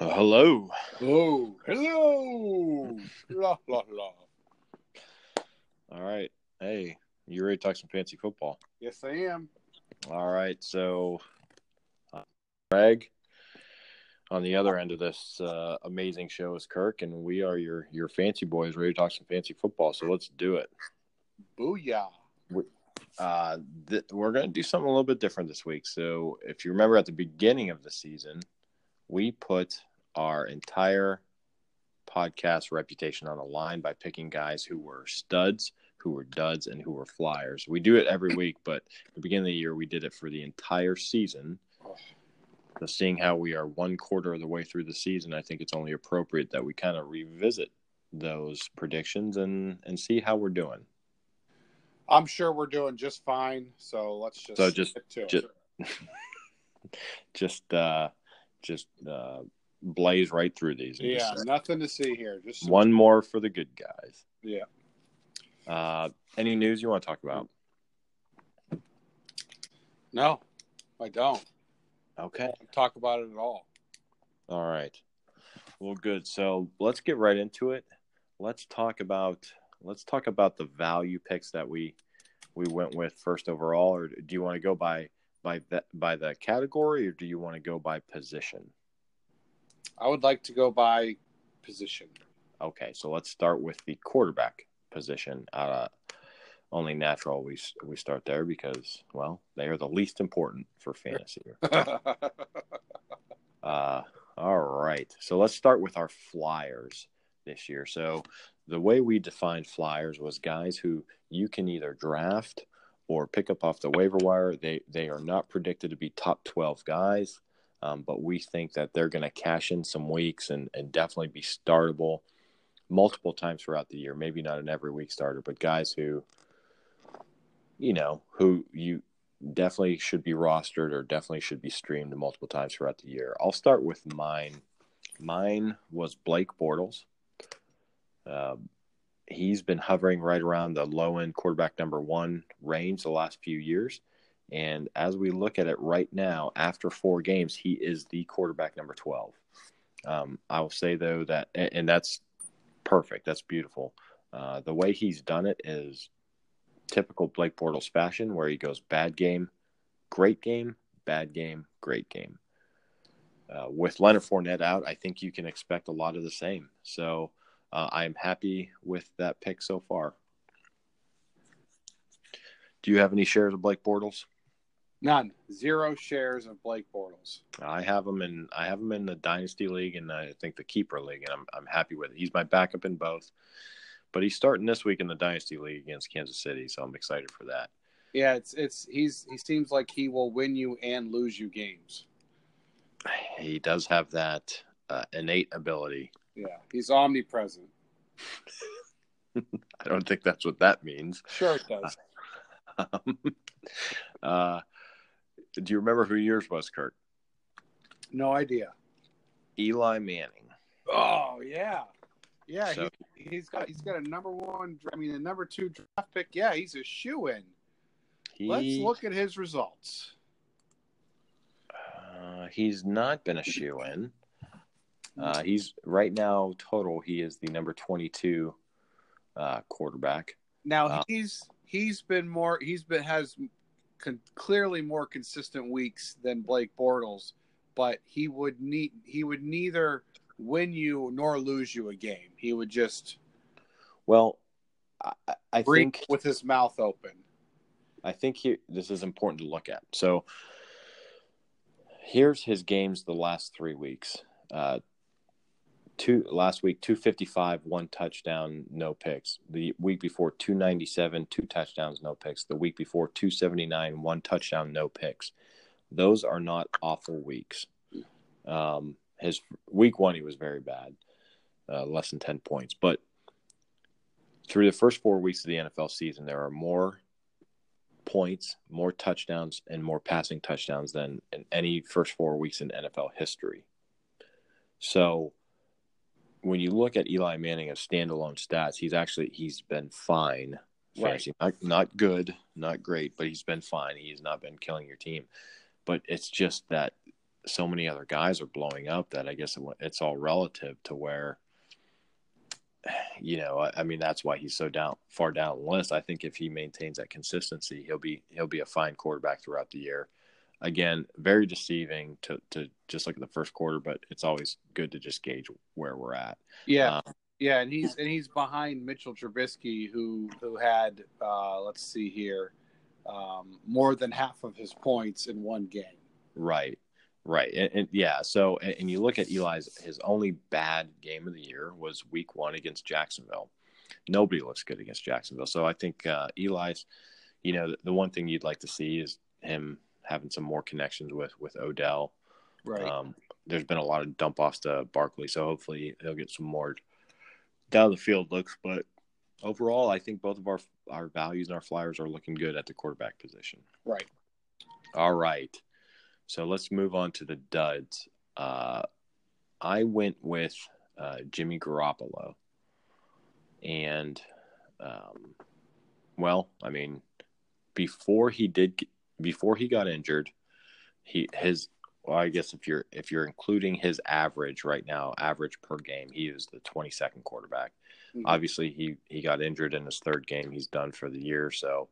Uh, 0.00 0.08
hello. 0.14 0.70
Oh, 1.02 1.54
hello. 1.66 2.96
la, 3.28 3.58
la, 3.68 3.82
la. 3.90 4.12
All 5.92 6.00
right. 6.00 6.32
Hey, 6.58 6.96
you 7.26 7.44
ready 7.44 7.58
to 7.58 7.62
talk 7.62 7.76
some 7.76 7.90
fancy 7.92 8.16
football? 8.16 8.58
Yes, 8.80 9.04
I 9.04 9.10
am. 9.10 9.50
All 10.10 10.32
right. 10.32 10.56
So, 10.60 11.20
uh, 12.14 12.22
Greg, 12.70 13.10
on 14.30 14.42
the 14.42 14.56
other 14.56 14.78
end 14.78 14.90
of 14.90 14.98
this 14.98 15.38
uh, 15.38 15.76
amazing 15.84 16.30
show 16.30 16.56
is 16.56 16.64
Kirk, 16.64 17.02
and 17.02 17.12
we 17.12 17.42
are 17.42 17.58
your 17.58 17.86
your 17.92 18.08
fancy 18.08 18.46
boys 18.46 18.76
ready 18.76 18.94
to 18.94 18.98
talk 18.98 19.12
some 19.12 19.26
fancy 19.28 19.52
football. 19.52 19.92
So 19.92 20.06
let's 20.06 20.30
do 20.38 20.56
it. 20.56 20.70
Booyah. 21.58 22.08
Uh, 23.18 23.58
th- 23.86 24.04
we're 24.12 24.32
going 24.32 24.46
to 24.46 24.52
do 24.52 24.62
something 24.62 24.86
a 24.86 24.90
little 24.90 25.04
bit 25.04 25.20
different 25.20 25.46
this 25.46 25.66
week. 25.66 25.86
So, 25.86 26.38
if 26.42 26.64
you 26.64 26.70
remember 26.70 26.96
at 26.96 27.04
the 27.04 27.12
beginning 27.12 27.68
of 27.68 27.82
the 27.82 27.90
season, 27.90 28.40
we 29.08 29.32
put 29.32 29.78
our 30.14 30.46
entire 30.46 31.20
podcast 32.08 32.72
reputation 32.72 33.28
on 33.28 33.38
the 33.38 33.44
line 33.44 33.80
by 33.80 33.92
picking 33.92 34.28
guys 34.28 34.64
who 34.64 34.78
were 34.78 35.04
studs, 35.06 35.72
who 35.98 36.10
were 36.10 36.24
duds, 36.24 36.66
and 36.66 36.82
who 36.82 36.90
were 36.92 37.06
flyers. 37.06 37.66
We 37.68 37.78
do 37.80 37.96
it 37.96 38.06
every 38.06 38.34
week, 38.34 38.56
but 38.64 38.82
at 39.08 39.14
the 39.14 39.20
beginning 39.20 39.44
of 39.44 39.46
the 39.46 39.52
year, 39.54 39.74
we 39.74 39.86
did 39.86 40.04
it 40.04 40.14
for 40.14 40.28
the 40.30 40.42
entire 40.42 40.96
season. 40.96 41.58
So, 42.78 42.86
seeing 42.86 43.18
how 43.18 43.36
we 43.36 43.54
are 43.54 43.66
one 43.66 43.96
quarter 43.96 44.32
of 44.32 44.40
the 44.40 44.46
way 44.46 44.64
through 44.64 44.84
the 44.84 44.94
season, 44.94 45.34
I 45.34 45.42
think 45.42 45.60
it's 45.60 45.74
only 45.74 45.92
appropriate 45.92 46.50
that 46.50 46.64
we 46.64 46.72
kind 46.72 46.96
of 46.96 47.08
revisit 47.08 47.70
those 48.12 48.68
predictions 48.76 49.36
and 49.36 49.78
and 49.84 49.98
see 49.98 50.20
how 50.20 50.34
we're 50.36 50.48
doing. 50.48 50.80
I'm 52.08 52.26
sure 52.26 52.50
we're 52.52 52.66
doing 52.66 52.96
just 52.96 53.22
fine. 53.24 53.66
So 53.76 54.16
let's 54.18 54.42
just 54.42 54.56
So 54.56 54.70
just- 54.70 54.98
just- 55.16 55.46
it. 55.78 55.86
just 57.34 57.72
uh 57.72 58.08
just 58.62 58.86
uh 59.08 59.40
blaze 59.82 60.30
right 60.30 60.54
through 60.54 60.74
these 60.74 61.00
Yeah, 61.00 61.18
just- 61.32 61.46
nothing 61.46 61.80
to 61.80 61.88
see 61.88 62.14
here. 62.14 62.40
Just 62.44 62.68
one 62.68 62.92
more 62.92 63.22
for 63.22 63.40
the 63.40 63.48
good 63.48 63.68
guys 63.76 64.26
Yeah. 64.42 64.64
uh 65.66 66.08
any 66.36 66.54
news 66.56 66.82
you 66.82 66.88
want 66.88 67.02
to 67.02 67.06
talk 67.06 67.22
about 67.22 67.48
No, 70.12 70.40
I 71.00 71.08
don't. 71.08 71.44
okay 72.18 72.52
Talk 72.72 72.96
about 72.96 73.20
it 73.20 73.30
at 73.30 73.36
all. 73.38 73.66
all 74.48 74.64
right 74.68 74.94
well 75.78 75.94
good 75.94 76.26
so 76.26 76.68
let's 76.78 77.00
get 77.00 77.16
right 77.16 77.36
into 77.38 77.70
it 77.70 77.84
let's 78.38 78.66
talk 78.66 79.00
about 79.00 79.50
let's 79.82 80.04
talk 80.04 80.26
about 80.26 80.56
the 80.58 80.64
value 80.66 81.18
picks 81.18 81.50
that 81.52 81.66
we 81.68 81.94
we 82.54 82.66
went 82.68 82.94
with 82.94 83.14
first 83.14 83.48
overall 83.48 83.94
or 83.96 84.08
do 84.08 84.32
you 84.34 84.42
want 84.42 84.54
to 84.56 84.60
go 84.60 84.74
by 84.74 85.08
by 85.42 85.60
the 85.70 85.82
by 85.94 86.16
the 86.16 86.34
category 86.40 87.06
or 87.08 87.12
do 87.12 87.24
you 87.24 87.38
want 87.38 87.54
to 87.54 87.60
go 87.60 87.78
by 87.78 87.98
position 88.12 88.68
I 90.00 90.08
would 90.08 90.22
like 90.22 90.42
to 90.44 90.52
go 90.52 90.70
by 90.70 91.16
position. 91.62 92.08
Okay, 92.60 92.92
so 92.94 93.10
let's 93.10 93.30
start 93.30 93.60
with 93.60 93.84
the 93.84 93.96
quarterback 94.02 94.66
position. 94.90 95.46
Uh, 95.52 95.88
only 96.72 96.94
natural 96.94 97.42
we 97.42 97.58
we 97.84 97.96
start 97.96 98.24
there 98.24 98.44
because 98.44 99.02
well 99.12 99.40
they 99.56 99.66
are 99.66 99.76
the 99.76 99.88
least 99.88 100.20
important 100.20 100.66
for 100.78 100.94
fantasy. 100.94 101.42
Uh, 103.62 104.02
all 104.38 104.58
right, 104.58 105.14
so 105.20 105.38
let's 105.38 105.54
start 105.54 105.80
with 105.80 105.96
our 105.96 106.08
flyers 106.08 107.08
this 107.44 107.68
year. 107.68 107.84
So 107.84 108.22
the 108.68 108.80
way 108.80 109.00
we 109.00 109.18
defined 109.18 109.66
flyers 109.66 110.18
was 110.18 110.38
guys 110.38 110.76
who 110.76 111.04
you 111.28 111.48
can 111.48 111.68
either 111.68 111.96
draft 112.00 112.64
or 113.08 113.26
pick 113.26 113.50
up 113.50 113.64
off 113.64 113.80
the 113.80 113.90
waiver 113.90 114.18
wire. 114.18 114.56
They 114.56 114.80
they 114.88 115.08
are 115.08 115.20
not 115.20 115.48
predicted 115.48 115.90
to 115.90 115.96
be 115.96 116.10
top 116.10 116.42
twelve 116.44 116.84
guys. 116.84 117.40
Um, 117.82 118.02
but 118.06 118.22
we 118.22 118.38
think 118.38 118.74
that 118.74 118.92
they're 118.92 119.08
going 119.08 119.22
to 119.22 119.30
cash 119.30 119.70
in 119.70 119.84
some 119.84 120.08
weeks 120.08 120.50
and, 120.50 120.68
and 120.74 120.92
definitely 120.92 121.28
be 121.28 121.40
startable 121.40 122.18
multiple 122.90 123.32
times 123.32 123.62
throughout 123.62 123.88
the 123.88 123.98
year. 123.98 124.14
Maybe 124.14 124.42
not 124.42 124.58
an 124.58 124.68
every 124.68 124.90
week 124.90 125.10
starter, 125.10 125.40
but 125.40 125.58
guys 125.58 125.92
who, 125.92 126.22
you 127.78 127.94
know, 127.94 128.20
who 128.32 128.66
you 128.72 129.02
definitely 129.54 129.96
should 129.96 130.22
be 130.22 130.32
rostered 130.32 130.92
or 130.92 131.02
definitely 131.02 131.40
should 131.40 131.62
be 131.62 131.70
streamed 131.70 132.14
multiple 132.14 132.48
times 132.48 132.74
throughout 132.74 132.98
the 132.98 133.08
year. 133.08 133.34
I'll 133.40 133.52
start 133.52 133.82
with 133.82 134.12
mine. 134.12 134.60
Mine 135.18 135.76
was 135.90 136.14
Blake 136.14 136.50
Bortles. 136.60 137.04
Uh, 138.26 138.56
he's 139.26 139.62
been 139.62 139.78
hovering 139.78 140.20
right 140.20 140.42
around 140.42 140.74
the 140.74 140.84
low 140.84 141.18
end 141.18 141.34
quarterback 141.34 141.78
number 141.78 142.00
one 142.00 142.44
range 142.60 143.02
the 143.02 143.10
last 143.10 143.38
few 143.42 143.58
years. 143.58 144.00
And 144.52 144.88
as 144.96 145.16
we 145.16 145.30
look 145.30 145.58
at 145.58 145.66
it 145.66 145.78
right 145.78 146.08
now, 146.12 146.50
after 146.56 146.90
four 146.90 147.22
games, 147.22 147.54
he 147.54 147.72
is 147.72 148.04
the 148.06 148.24
quarterback 148.24 148.76
number 148.76 148.94
12. 148.94 149.32
Um, 150.06 150.38
I 150.48 150.60
will 150.60 150.70
say, 150.70 150.96
though, 150.96 151.24
that, 151.24 151.48
and, 151.54 151.88
that's 151.88 152.20
perfect. 152.84 153.26
That's 153.26 153.42
beautiful. 153.42 153.94
Uh, 154.32 154.60
the 154.60 154.74
way 154.74 154.92
he's 154.92 155.22
done 155.22 155.46
it 155.46 155.60
is 155.64 156.08
typical 156.88 157.28
Blake 157.28 157.56
Bortles 157.56 157.90
fashion, 157.90 158.34
where 158.34 158.48
he 158.48 158.56
goes 158.56 158.80
bad 158.80 159.16
game, 159.16 159.50
great 160.08 160.40
game, 160.40 160.76
bad 161.04 161.32
game, 161.32 161.66
great 161.80 162.08
game. 162.08 162.38
Uh, 163.48 163.66
with 163.68 164.00
Leonard 164.00 164.22
Fournette 164.22 164.60
out, 164.60 164.84
I 164.86 164.94
think 164.94 165.22
you 165.22 165.32
can 165.32 165.46
expect 165.46 165.88
a 165.88 165.92
lot 165.92 166.16
of 166.16 166.22
the 166.22 166.30
same. 166.30 166.70
So 166.82 167.30
uh, 167.72 167.88
I'm 167.92 168.14
happy 168.14 168.70
with 168.82 169.08
that 169.18 169.40
pick 169.40 169.60
so 169.60 169.80
far. 169.80 170.14
Do 172.82 172.90
you 172.90 172.98
have 172.98 173.12
any 173.12 173.24
shares 173.24 173.52
of 173.52 173.60
Blake 173.60 173.82
Bortles? 173.82 174.24
None. 175.02 175.32
Zero 175.52 175.94
shares 175.94 176.46
of 176.46 176.62
Blake 176.62 176.84
Bortles. 176.94 177.40
I 177.62 177.80
have 177.80 178.06
him 178.06 178.20
in 178.20 178.48
I 178.56 178.66
have 178.66 178.80
him 178.80 178.92
in 178.92 179.06
the 179.06 179.14
dynasty 179.14 179.66
league 179.66 179.96
and 179.96 180.12
I 180.12 180.32
think 180.40 180.56
the 180.56 180.64
keeper 180.64 181.00
league, 181.00 181.22
and 181.22 181.30
I'm 181.30 181.46
I'm 181.54 181.66
happy 181.66 181.96
with 181.96 182.10
it. 182.10 182.18
He's 182.18 182.34
my 182.34 182.42
backup 182.42 182.84
in 182.84 182.96
both, 182.96 183.30
but 184.12 184.22
he's 184.22 184.36
starting 184.36 184.66
this 184.66 184.84
week 184.84 185.00
in 185.00 185.06
the 185.06 185.14
dynasty 185.14 185.56
league 185.56 185.82
against 185.82 186.12
Kansas 186.12 186.42
City, 186.42 186.68
so 186.68 186.82
I'm 186.82 186.94
excited 186.94 187.30
for 187.30 187.44
that. 187.44 187.70
Yeah, 188.12 188.34
it's 188.34 188.52
it's 188.54 188.86
he's 188.90 189.26
he 189.30 189.38
seems 189.38 189.70
like 189.70 189.90
he 189.90 190.08
will 190.08 190.30
win 190.30 190.54
you 190.54 190.76
and 190.82 191.12
lose 191.12 191.38
you 191.38 191.48
games. 191.48 192.06
He 193.38 193.58
does 193.58 193.86
have 193.86 194.10
that 194.10 194.62
uh, 194.90 195.04
innate 195.14 195.48
ability. 195.52 196.12
Yeah, 196.34 196.58
he's 196.72 196.90
omnipresent. 196.90 197.68
I 199.36 199.88
don't 199.88 200.06
think 200.06 200.22
that's 200.22 200.44
what 200.44 200.58
that 200.58 200.84
means. 200.84 201.22
Sure, 201.28 201.56
it 201.56 201.64
does. 201.68 201.96
Um, 202.78 203.18
uh, 204.22 204.60
do 205.54 205.72
you 205.72 205.78
remember 205.78 206.04
who 206.04 206.14
yours 206.16 206.48
was, 206.50 206.70
Kurt? 206.70 206.94
No 208.12 208.32
idea. 208.32 208.72
Eli 209.58 209.98
Manning. 209.98 210.48
Oh 210.88 211.40
yeah, 211.44 211.82
yeah. 212.48 212.72
So- 212.72 212.88
he, 213.14 213.28
he's 213.30 213.48
got 213.48 213.68
he's 213.68 213.80
got 213.80 213.96
a 213.96 214.00
number 214.08 214.30
one. 214.30 214.78
I 214.92 214.96
mean, 214.96 215.14
a 215.14 215.18
number 215.18 215.44
two 215.44 215.68
draft 215.68 216.12
pick. 216.14 216.28
Yeah, 216.32 216.54
he's 216.54 216.74
a 216.74 216.82
shoe 216.82 217.26
in. 217.28 217.42
He, 218.34 218.46
Let's 218.48 218.78
look 218.78 219.04
at 219.04 219.12
his 219.12 219.36
results. 219.36 220.12
Uh, 221.72 222.46
he's 222.50 222.84
not 222.84 223.24
been 223.24 223.38
a 223.38 223.42
shoe 223.42 223.80
in. 223.82 224.10
Uh, 225.20 225.42
he's 225.42 225.74
right 225.84 226.12
now 226.12 226.52
total. 226.58 227.00
He 227.00 227.20
is 227.20 227.36
the 227.36 227.48
number 227.48 227.72
twenty-two 227.74 228.54
uh, 229.36 229.60
quarterback. 229.68 230.36
Now 230.64 230.88
Wow. 230.88 231.02
he's 231.08 231.42
he's 231.64 232.00
been 232.02 232.28
more 232.28 232.58
he's 232.60 232.82
been 232.82 233.02
has 233.02 233.36
con- 234.00 234.20
clearly 234.34 234.82
more 234.82 235.06
consistent 235.06 235.70
weeks 235.70 236.16
than 236.22 236.40
Blake 236.42 236.70
Bortles, 236.78 237.32
but 237.74 237.98
he 238.04 238.28
would 238.28 238.60
need 238.60 238.92
he 239.04 239.24
would 239.24 239.42
neither 239.42 240.02
win 240.38 240.72
you 240.72 241.10
nor 241.12 241.38
lose 241.38 241.74
you 241.74 241.90
a 241.90 241.94
game. 241.94 242.30
He 242.36 242.52
would 242.52 242.68
just 242.70 243.18
Well, 244.06 244.38
I, 245.02 245.12
I- 245.28 245.34
I 245.52 245.62
think 245.62 246.04
with 246.08 246.22
his 246.22 246.44
mouth 246.44 246.78
open. 246.78 247.12
I 248.02 248.12
think 248.12 248.36
he, 248.38 248.56
this 248.68 248.90
is 248.90 249.02
important 249.02 249.40
to 249.40 249.46
look 249.46 249.68
at. 249.68 249.82
So 249.92 250.24
here's 252.02 252.42
his 252.42 252.62
games 252.62 253.04
the 253.04 253.12
last 253.12 253.54
three 253.54 253.74
weeks. 253.74 254.16
Uh, 254.50 254.78
two 256.00 256.24
last 256.30 256.62
week, 256.62 256.80
two 256.80 256.96
fifty 256.96 257.26
five, 257.26 257.60
one 257.64 257.86
touchdown, 257.88 258.64
no 258.70 258.94
picks. 258.94 259.38
The 259.50 259.74
week 259.78 260.00
before, 260.00 260.30
two 260.30 260.54
ninety 260.54 260.86
seven, 260.86 261.26
two 261.28 261.42
touchdowns, 261.42 262.02
no 262.02 262.14
picks. 262.14 262.44
The 262.44 262.56
week 262.56 262.76
before, 262.76 263.08
two 263.08 263.30
seventy 263.30 263.66
nine, 263.66 264.00
one 264.00 264.22
touchdown, 264.22 264.72
no 264.72 264.88
picks. 264.88 265.32
Those 265.92 266.24
are 266.24 266.40
not 266.40 266.68
awful 266.80 267.20
weeks. 267.22 267.66
Um, 268.46 268.96
his 269.18 269.42
week 269.70 269.98
one, 269.98 270.14
he 270.14 270.22
was 270.22 270.36
very 270.36 270.60
bad, 270.60 270.94
uh, 271.70 271.84
less 271.84 272.10
than 272.10 272.18
ten 272.18 272.38
points. 272.38 272.74
But 272.74 273.00
through 274.48 274.66
the 274.66 274.76
first 274.76 275.02
four 275.02 275.20
weeks 275.20 275.44
of 275.44 275.48
the 275.48 275.56
NFL 275.56 275.90
season, 275.90 276.24
there 276.24 276.42
are 276.44 276.50
more 276.50 276.98
points, 278.06 278.56
more 278.70 278.90
touchdowns, 278.90 279.60
and 279.68 279.84
more 279.84 280.00
passing 280.00 280.40
touchdowns 280.40 280.92
than 280.92 281.20
in 281.30 281.44
any 281.52 281.82
first 281.82 282.12
four 282.12 282.38
weeks 282.38 282.62
in 282.62 282.70
NFL 282.70 283.10
history. 283.16 283.64
So 284.78 285.34
when 286.42 286.60
you 286.60 286.70
look 286.70 286.96
at 286.96 287.08
Eli 287.08 287.36
Manning 287.36 287.70
as 287.70 287.78
standalone 287.78 288.36
stats, 288.36 288.76
he's 288.76 288.94
actually 288.94 289.30
he's 289.32 289.60
been 289.60 289.90
fine. 289.90 290.58
Right. 290.98 291.24
Not 291.40 291.54
not 291.62 291.96
good, 291.96 292.34
not 292.56 292.82
great, 292.82 293.16
but 293.16 293.26
he's 293.26 293.42
been 293.42 293.60
fine. 293.60 293.96
He's 293.96 294.22
not 294.22 294.42
been 294.42 294.58
killing 294.58 294.86
your 294.86 294.96
team. 294.96 295.24
But 295.86 296.02
it's 296.08 296.28
just 296.28 296.68
that 296.68 296.94
so 297.46 297.66
many 297.66 297.88
other 297.88 298.04
guys 298.04 298.40
are 298.40 298.46
blowing 298.46 298.88
up 298.88 299.10
that 299.10 299.28
I 299.28 299.34
guess 299.34 299.56
it's 299.80 300.02
all 300.02 300.16
relative 300.16 300.76
to 300.84 300.94
where, 300.94 301.38
you 303.20 303.38
know, 303.38 303.58
I, 303.58 303.72
I, 303.78 303.82
mean 303.82 303.98
that's 303.98 304.22
why 304.22 304.36
he's 304.36 304.54
so 304.54 304.68
down 304.68 304.96
far 305.08 305.32
down 305.32 305.58
the 305.58 305.70
list. 305.70 305.92
I 305.92 306.00
think 306.00 306.24
if 306.24 306.36
he 306.36 306.48
maintains 306.48 306.98
that 306.98 307.10
consistency, 307.10 307.84
he'll 307.86 307.98
be 307.98 308.22
he'll 308.28 308.46
be 308.46 308.60
a 308.60 308.66
fine 308.66 308.94
quarterback 308.94 309.42
throughout 309.42 309.70
the 309.70 309.78
year. 309.78 310.08
Again, 310.62 311.06
very 311.16 311.46
deceiving 311.46 312.18
to 312.22 312.40
to 312.50 312.68
just 312.88 313.06
look 313.06 313.16
at 313.16 313.20
the 313.20 313.26
first 313.26 313.54
quarter, 313.54 313.80
but 313.80 314.00
it's 314.10 314.24
always 314.24 314.58
good 314.74 314.92
to 314.92 314.98
just 314.98 315.22
gauge 315.22 315.46
where 315.74 315.96
we're 315.96 316.14
at. 316.14 316.36
Yeah. 316.66 316.96
Um, 316.96 317.14
yeah, 317.40 317.60
and 317.60 317.72
he's 317.72 317.96
and 317.96 318.06
he's 318.06 318.28
behind 318.28 318.84
Mitchell 318.84 319.14
Trubisky, 319.14 319.90
who 319.90 320.28
who 320.42 320.58
had 320.58 321.02
uh, 321.22 321.60
let's 321.62 321.82
see 321.82 322.10
here, 322.10 322.52
um, 323.08 323.58
more 323.66 323.96
than 323.96 324.10
half 324.10 324.44
of 324.44 324.54
his 324.54 324.74
points 324.74 325.26
in 325.26 325.42
one 325.42 325.64
game. 325.64 325.84
Right, 326.36 326.78
right, 327.24 327.50
and, 327.54 327.70
and 327.72 327.88
yeah. 327.92 328.20
So, 328.20 328.58
and, 328.58 328.74
and, 328.80 328.90
you 328.90 329.00
look 329.00 329.18
at 329.18 329.30
Eli's 329.32 329.70
his 329.82 329.98
only 330.04 330.32
bad 330.50 330.90
game 331.00 331.26
of 331.26 331.32
the 331.32 331.40
year 331.40 331.72
was 331.72 332.04
Week 332.10 332.36
One 332.36 332.54
against 332.54 332.84
Jacksonville. 332.84 333.50
Nobody 334.06 334.42
looks 334.42 334.62
good 334.62 334.78
against 334.78 335.02
Jacksonville. 335.02 335.46
So 335.46 335.64
I 335.64 335.72
think 335.72 336.06
uh, 336.06 336.28
Eli's, 336.38 336.84
you 337.42 337.54
know, 337.54 337.70
the, 337.70 337.76
the 337.84 337.92
one 337.92 338.10
thing 338.10 338.28
you'd 338.28 338.44
like 338.44 338.60
to 338.60 338.68
see 338.68 338.98
is 338.98 339.18
him 339.40 339.78
having 340.10 340.28
some 340.28 340.44
more 340.44 340.62
connections 340.62 341.12
with 341.12 341.32
with 341.38 341.56
Odell. 341.56 342.12
Right. 342.64 342.82
Um, 342.82 343.14
there's 343.46 343.64
been 343.64 343.78
a 343.78 343.82
lot 343.82 344.02
of 344.02 344.16
dump 344.16 344.38
offs 344.38 344.60
to 344.60 344.86
Barkley, 344.92 345.28
so 345.28 345.44
hopefully 345.46 345.94
he'll 346.02 346.14
get 346.14 346.30
some 346.30 346.46
more 346.46 346.74
down 347.70 347.90
the 347.90 347.96
field 347.96 348.30
looks. 348.30 348.56
But 348.62 348.84
overall, 349.42 349.88
I 349.88 349.98
think 349.98 350.20
both 350.20 350.36
of 350.36 350.48
our 350.48 350.58
our 350.90 351.06
values 351.08 351.48
and 351.48 351.54
our 351.54 351.62
flyers 351.62 352.00
are 352.00 352.08
looking 352.08 352.34
good 352.34 352.56
at 352.56 352.66
the 352.66 352.74
quarterback 352.74 353.18
position. 353.18 353.60
Right. 353.84 354.04
All 354.94 355.14
right. 355.14 355.56
So 356.26 356.44
let's 356.44 356.70
move 356.70 356.94
on 356.94 357.12
to 357.12 357.24
the 357.24 357.36
duds. 357.36 358.08
Uh, 358.36 358.82
I 359.60 359.84
went 359.84 360.16
with 360.20 360.54
uh, 360.98 361.18
Jimmy 361.30 361.58
Garoppolo, 361.58 362.34
and 363.62 364.20
um, 364.80 365.34
well, 366.16 366.48
I 366.62 366.70
mean, 366.70 367.02
before 367.74 368.30
he 368.30 368.48
did, 368.48 368.86
before 369.20 369.56
he 369.56 369.68
got 369.68 369.88
injured, 369.88 370.30
he 371.02 371.28
his 371.34 371.68
well, 372.04 372.18
I 372.18 372.28
guess 372.28 372.54
if 372.54 372.66
you're 372.66 372.84
if 372.92 373.10
you're 373.10 373.26
including 373.26 373.74
his 373.74 374.00
average 374.06 374.64
right 374.64 374.84
now, 374.86 375.14
average 375.18 375.60
per 375.62 375.76
game, 375.76 376.08
he 376.12 376.26
is 376.26 376.46
the 376.52 376.60
22nd 376.60 377.24
quarterback. 377.24 377.72
Mm-hmm. 378.16 378.26
Obviously, 378.26 378.70
he 378.70 378.96
he 379.04 379.20
got 379.20 379.42
injured 379.42 379.74
in 379.74 379.84
his 379.84 379.98
third 379.98 380.26
game. 380.26 380.50
He's 380.50 380.66
done 380.66 380.92
for 380.92 381.10
the 381.10 381.20
year. 381.20 381.50
So, 381.50 381.88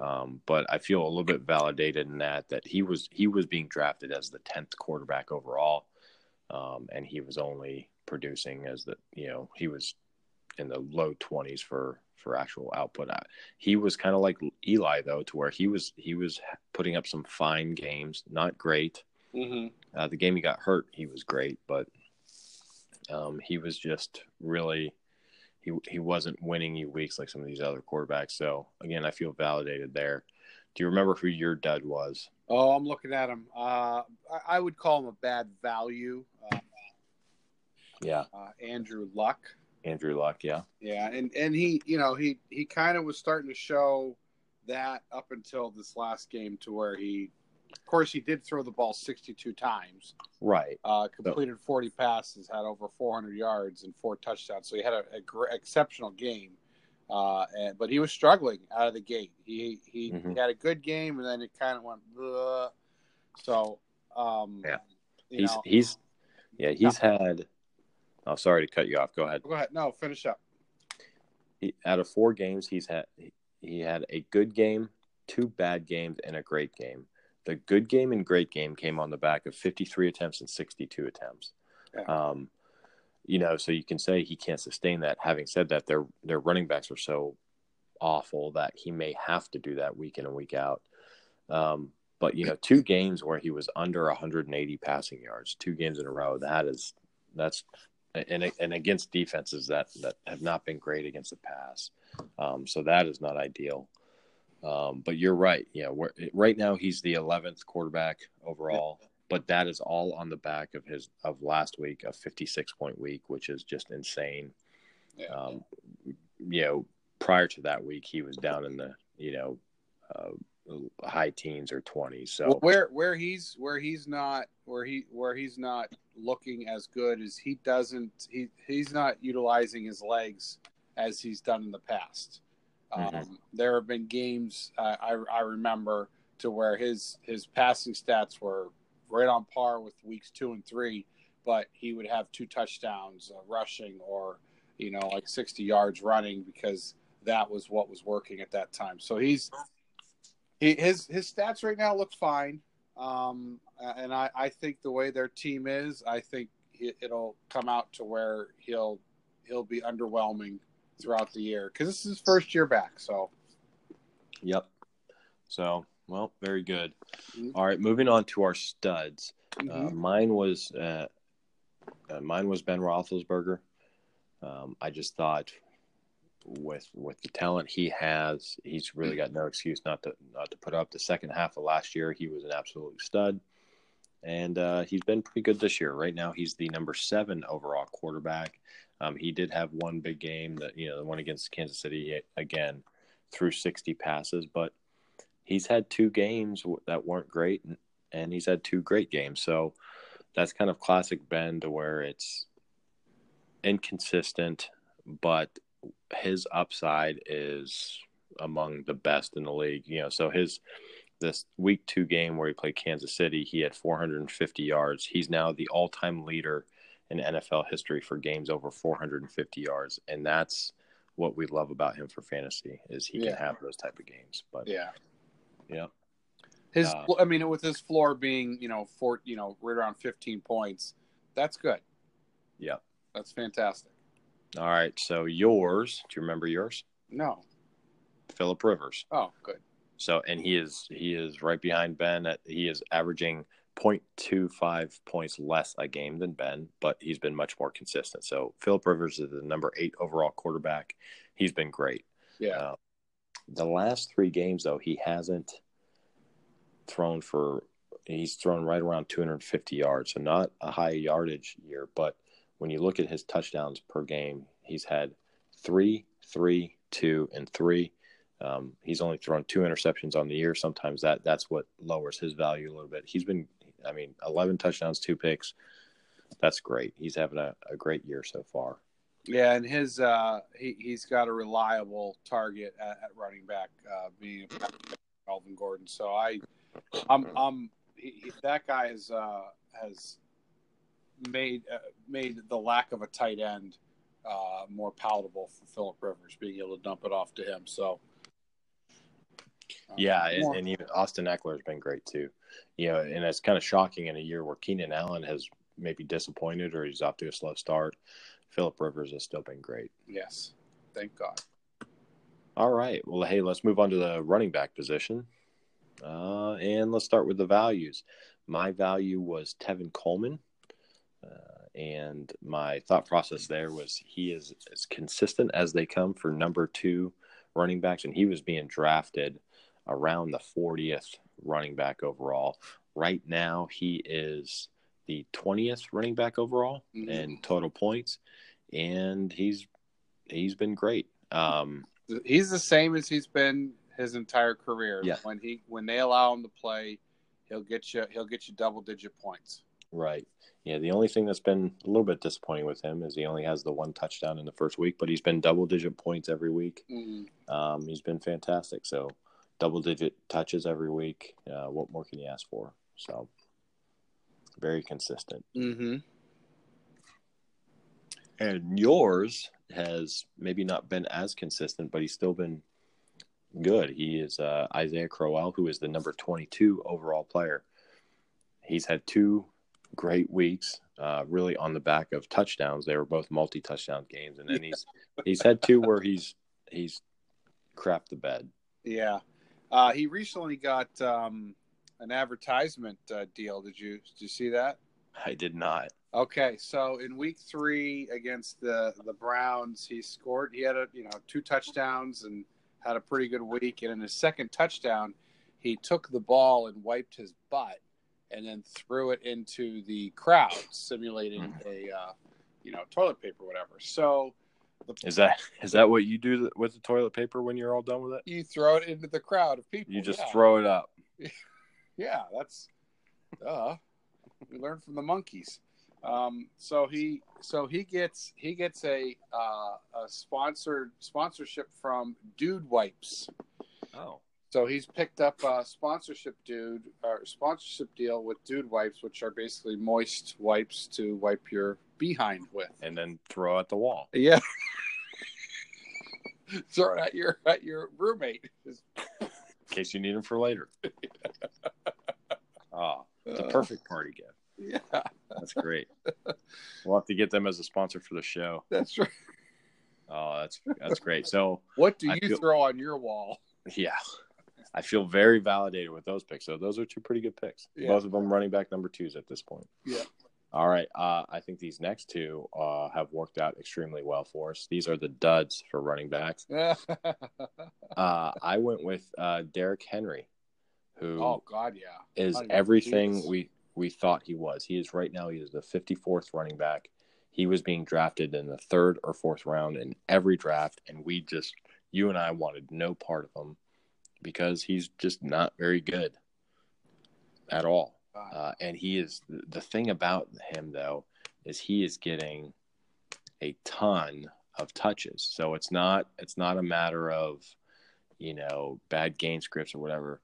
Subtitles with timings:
[0.00, 3.46] um, but I feel a little bit validated in that that he was he was
[3.46, 5.86] being drafted as the 10th quarterback overall,
[6.50, 9.94] um, and he was only producing as the you know he was
[10.58, 13.10] in the low 20s for for actual output.
[13.58, 16.40] He was kind of like Eli though, to where he was he was
[16.72, 19.02] putting up some fine games, not great
[19.34, 19.98] Mm-hmm.
[19.98, 21.86] Uh, the game he got hurt, he was great, but
[23.10, 24.94] um, he was just really
[25.60, 28.32] he he wasn't winning you weeks like some of these other quarterbacks.
[28.32, 30.24] So again, I feel validated there.
[30.74, 32.28] Do you remember who your dud was?
[32.48, 33.46] Oh, I'm looking at him.
[33.56, 36.24] Uh, I, I, would call him a bad value.
[36.52, 36.58] Uh,
[38.02, 39.38] yeah, uh, Andrew Luck.
[39.84, 43.48] Andrew Luck, yeah, yeah, and and he, you know, he he kind of was starting
[43.48, 44.16] to show
[44.66, 47.30] that up until this last game to where he
[47.76, 50.14] of course, he did throw the ball 62 times.
[50.40, 50.78] Right.
[50.84, 54.68] Uh, completed 40 passes, had over 400 yards and four touchdowns.
[54.68, 55.04] So he had an
[55.50, 56.52] exceptional game.
[57.10, 59.32] Uh, and, but he was struggling out of the gate.
[59.44, 60.32] He he, mm-hmm.
[60.32, 62.00] he had a good game, and then it kind of went.
[62.16, 62.70] Bleh.
[63.42, 63.78] So
[64.16, 64.78] um, yeah,
[65.28, 65.98] he's know, he's
[66.56, 67.18] yeah he's no.
[67.18, 67.46] had.
[68.26, 69.14] Oh, sorry to cut you off.
[69.14, 69.42] Go ahead.
[69.42, 69.68] Go ahead.
[69.72, 70.40] No, finish up.
[71.60, 73.04] He, out of four games, he's had
[73.60, 74.88] he had a good game,
[75.26, 77.06] two bad games, and a great game
[77.44, 81.06] the good game and great game came on the back of 53 attempts and 62
[81.06, 81.52] attempts.
[81.94, 82.02] Yeah.
[82.04, 82.48] Um,
[83.26, 85.18] you know, so you can say he can't sustain that.
[85.20, 87.36] Having said that, their their running backs are so
[88.00, 90.82] awful that he may have to do that week in and week out.
[91.48, 91.90] Um,
[92.20, 96.06] but you know, two games where he was under 180 passing yards, two games in
[96.06, 96.92] a row, that is
[97.34, 97.64] that's
[98.14, 101.90] and and against defenses that that have not been great against the pass.
[102.38, 103.88] Um, so that is not ideal.
[104.62, 105.66] Um, but you're right.
[105.72, 105.88] Yeah,
[106.32, 110.86] right now he's the 11th quarterback overall, but that is all on the back of
[110.86, 114.52] his of last week, a 56 point week, which is just insane.
[115.16, 115.26] Yeah.
[115.26, 115.64] Um,
[116.48, 116.86] you know,
[117.18, 119.58] prior to that week, he was down in the you know
[120.14, 120.30] uh,
[121.04, 122.28] high teens or 20s.
[122.28, 127.20] So where where he's where he's not where he where he's not looking as good
[127.20, 130.58] is he doesn't he he's not utilizing his legs
[130.96, 132.40] as he's done in the past.
[132.96, 133.16] Mm-hmm.
[133.16, 138.40] Um, there have been games uh, I, I remember to where his his passing stats
[138.40, 138.68] were
[139.08, 141.06] right on par with weeks two and three,
[141.44, 144.38] but he would have two touchdowns uh, rushing or
[144.78, 148.98] you know like 60 yards running because that was what was working at that time.
[148.98, 149.50] So he's
[150.64, 152.60] he, his his stats right now look fine,
[152.96, 156.48] um, and I, I think the way their team is, I think
[157.00, 158.98] it'll come out to where he'll
[159.46, 160.58] he'll be underwhelming
[161.00, 162.92] throughout the year because this is his first year back.
[162.98, 163.30] So,
[164.42, 164.66] yep.
[165.48, 166.92] So, well, very good.
[167.36, 167.50] Mm-hmm.
[167.54, 169.34] All right, moving on to our studs.
[169.58, 169.86] Uh, mm-hmm.
[169.88, 171.06] Uh, mine was uh,
[172.10, 173.58] uh, mine was Ben Roethlisberger.
[174.42, 175.52] Um, I just thought
[176.44, 180.56] with with the talent he has, he's really got no excuse not to not to
[180.58, 180.90] put up.
[180.90, 183.40] The second half of last year, he was an absolute stud,
[184.22, 185.92] and uh, he's been pretty good this year.
[185.92, 188.58] Right now, he's the number seven overall quarterback.
[189.00, 192.20] Um, he did have one big game that you know the one against Kansas City
[192.36, 192.82] again
[193.32, 194.72] threw 60 passes, but
[195.42, 197.76] he's had two games that weren't great, and,
[198.12, 199.42] and he's had two great games.
[199.42, 199.74] So
[200.34, 202.46] that's kind of classic Ben to where it's
[203.62, 204.68] inconsistent,
[205.20, 205.50] but
[206.16, 207.98] his upside is
[208.40, 209.84] among the best in the league.
[209.86, 210.60] You know, so his
[211.20, 215.06] this week two game where he played Kansas City, he had 450 yards.
[215.06, 216.66] He's now the all time leader
[217.10, 220.72] in NFL history for games over 450 yards, and that's
[221.16, 223.26] what we love about him for fantasy is he Yeah.
[223.26, 224.42] can have those type of games.
[224.52, 224.90] But Yeah.
[225.68, 225.86] yeah,
[226.72, 229.94] His, Uh, I mean, with his floor being, you know, four, you know, right around
[229.94, 230.94] 15 points,
[231.34, 231.80] that's good.
[232.58, 232.78] yeah.
[233.14, 233.92] That's fantastic.
[234.56, 236.84] All right, so yours, do you remember yours?
[237.10, 237.42] No.
[238.34, 239.06] Philip Rivers.
[239.10, 239.58] Oh, good.
[239.96, 242.26] So and he is he is right behind Ben.
[242.26, 243.44] At, he is averaging
[243.76, 248.24] 0.25 points less a game than Ben, but he's been much more consistent.
[248.24, 250.94] So Philip Rivers is the number eight overall quarterback.
[251.34, 252.04] He's been great.
[252.38, 252.56] Yeah.
[252.58, 252.74] Uh,
[253.48, 255.52] the last three games though, he hasn't
[256.86, 257.64] thrown for.
[258.06, 261.88] He's thrown right around 250 yards, so not a high yardage year.
[261.94, 262.16] But
[262.58, 265.12] when you look at his touchdowns per game, he's had
[265.62, 267.92] three, three, two, and three.
[268.40, 270.54] Um, he's only thrown two interceptions on the year.
[270.54, 273.04] Sometimes that that's what lowers his value a little bit.
[273.06, 273.46] He's been,
[273.86, 275.54] I mean, 11 touchdowns, two picks.
[276.40, 276.94] That's great.
[276.98, 278.78] He's having a, a great year so far.
[279.26, 284.10] Yeah, and his uh, he he's got a reliable target at, at running back, uh,
[284.20, 284.46] being
[285.26, 285.86] Melvin Gordon.
[285.86, 286.40] So I,
[287.08, 290.18] I'm I'm he, that guy has uh, has
[291.30, 291.78] made uh,
[292.08, 293.76] made the lack of a tight end
[294.24, 297.62] uh, more palatable for Philip Rivers, being able to dump it off to him.
[297.66, 298.00] So
[299.90, 302.28] uh, Yeah, and, more- and even Austin Ekeler has been great too.
[302.76, 306.04] You know, and it's kind of shocking in a year where Keenan Allen has maybe
[306.04, 307.96] disappointed or he's off to a slow start.
[308.50, 309.90] Philip Rivers has still been great.
[310.06, 310.52] yes,
[310.94, 311.40] thank God.
[312.56, 313.02] All right.
[313.04, 315.26] Well, hey, let's move on to the running back position.
[316.04, 318.04] Uh, and let's start with the values.
[318.46, 320.38] My value was Tevin Coleman.
[321.24, 326.30] Uh, and my thought process there was he is as consistent as they come for
[326.30, 327.12] number two
[327.54, 328.04] running backs.
[328.04, 329.40] And he was being drafted
[329.88, 332.58] around the 40th running back overall.
[332.94, 334.68] Right now, he is
[335.06, 337.08] the 20th running back overall Mhm.
[337.08, 338.18] in total points.
[338.72, 339.66] And he's
[340.30, 341.08] he's been great.
[341.30, 341.84] Um,
[342.24, 345.00] He's the same as he's been his entire career.
[345.04, 345.16] Yeah.
[345.22, 346.98] When he when they allow him to play,
[347.48, 349.62] he'll get you he'll get you double digit points.
[349.92, 350.26] Right.
[350.64, 350.78] Yeah.
[350.78, 353.62] The only thing that's been a little bit disappointing with him is he only has
[353.62, 356.84] the one touchdown in the first week, but he's been double digit points every week.
[357.48, 358.86] Um, he's been fantastic.
[358.86, 359.10] So
[359.58, 361.34] double digit touches every week.
[361.50, 362.72] Uh, what more can you ask for?
[362.96, 363.28] So
[364.60, 365.44] very consistent.
[365.56, 365.96] Mm-hmm.
[368.38, 372.62] And yours has maybe not been as consistent, but he's still been
[373.60, 373.90] good.
[373.90, 377.64] He is uh, Isaiah Crowell, who is the number 22 overall player.
[378.62, 379.46] He's had two
[379.94, 382.84] great weeks, uh, really on the back of touchdowns.
[382.84, 384.86] They were both multi-touchdown games, and then he's
[385.24, 386.34] he's had two where he's
[386.70, 387.02] he's
[387.76, 388.48] crapped the bed.
[388.84, 389.18] Yeah.
[389.70, 391.54] Uh, he recently got um,
[392.00, 393.62] an advertisement uh, deal.
[393.62, 394.78] Did you did you see that?
[395.24, 395.88] I did not.
[396.12, 400.50] Okay, so in week three against the the Browns, he scored.
[400.54, 402.44] He had a you know two touchdowns and
[402.84, 403.82] had a pretty good week.
[403.82, 405.14] And in his second touchdown,
[405.58, 407.78] he took the ball and wiped his butt,
[408.34, 412.12] and then threw it into the crowd, simulating a uh,
[412.62, 413.78] you know toilet paper, whatever.
[413.78, 414.34] So
[414.86, 417.82] the, Is that is that what you do with the toilet paper when you're all
[417.82, 418.22] done with it?
[418.24, 419.92] you throw it into the crowd of people.
[419.92, 420.32] You just yeah.
[420.32, 420.90] throw it up.
[421.96, 422.66] Yeah, that's
[423.46, 423.76] uh
[424.50, 425.60] we learned from the monkeys.
[426.02, 432.68] Um, so he so he gets he gets a uh, a sponsored sponsorship from Dude
[432.68, 433.28] Wipes.
[433.96, 434.20] Oh,
[434.54, 439.32] So he's picked up a sponsorship dude or sponsorship deal with Dude Wipes, which are
[439.32, 442.68] basically moist wipes to wipe your behind with.
[442.80, 444.08] and then throw at the wall.
[444.12, 444.38] Yeah.
[446.70, 448.48] Throw it at your at your roommate.
[448.64, 449.26] in
[449.70, 450.68] case you need them for later.
[452.72, 454.30] Ah, a Uh, perfect party gift.
[454.56, 455.88] Yeah, That's great.
[456.84, 458.62] we'll have to get them as a sponsor for the show.
[458.70, 459.08] that's right.
[460.08, 461.26] Oh, that's that's great.
[461.26, 463.40] So What do I you feel- throw on your wall?
[463.74, 463.92] yeah,
[464.74, 466.44] I feel very validated with those picks.
[466.44, 467.68] So those are two pretty good picks.
[467.76, 467.88] Yeah.
[467.88, 469.68] Both of them running back number twos at this point.
[469.86, 470.02] Yeah.
[470.52, 470.88] All right.
[470.94, 474.66] Uh, I think these next two uh, have worked out extremely well for us.
[474.68, 476.46] These are the duds for running backs.
[477.96, 480.26] Uh, I went with uh, Derrick Henry,
[480.98, 482.24] who oh God, yeah.
[482.24, 483.28] is everything Jesus.
[483.28, 484.64] we we thought he was.
[484.64, 485.28] He is right now.
[485.28, 486.88] He is the 54th running back.
[487.30, 491.20] He was being drafted in the third or fourth round in every draft, and we
[491.20, 491.54] just
[491.92, 493.56] you and I wanted no part of him
[494.24, 496.12] because he's just not very good
[497.50, 498.00] at all.
[498.34, 501.04] Uh, and he is the thing about him though
[501.44, 502.52] is he is getting
[503.42, 504.24] a ton
[504.58, 505.28] of touches.
[505.30, 507.44] So it's not it's not a matter of
[508.18, 510.20] you know bad game scripts or whatever.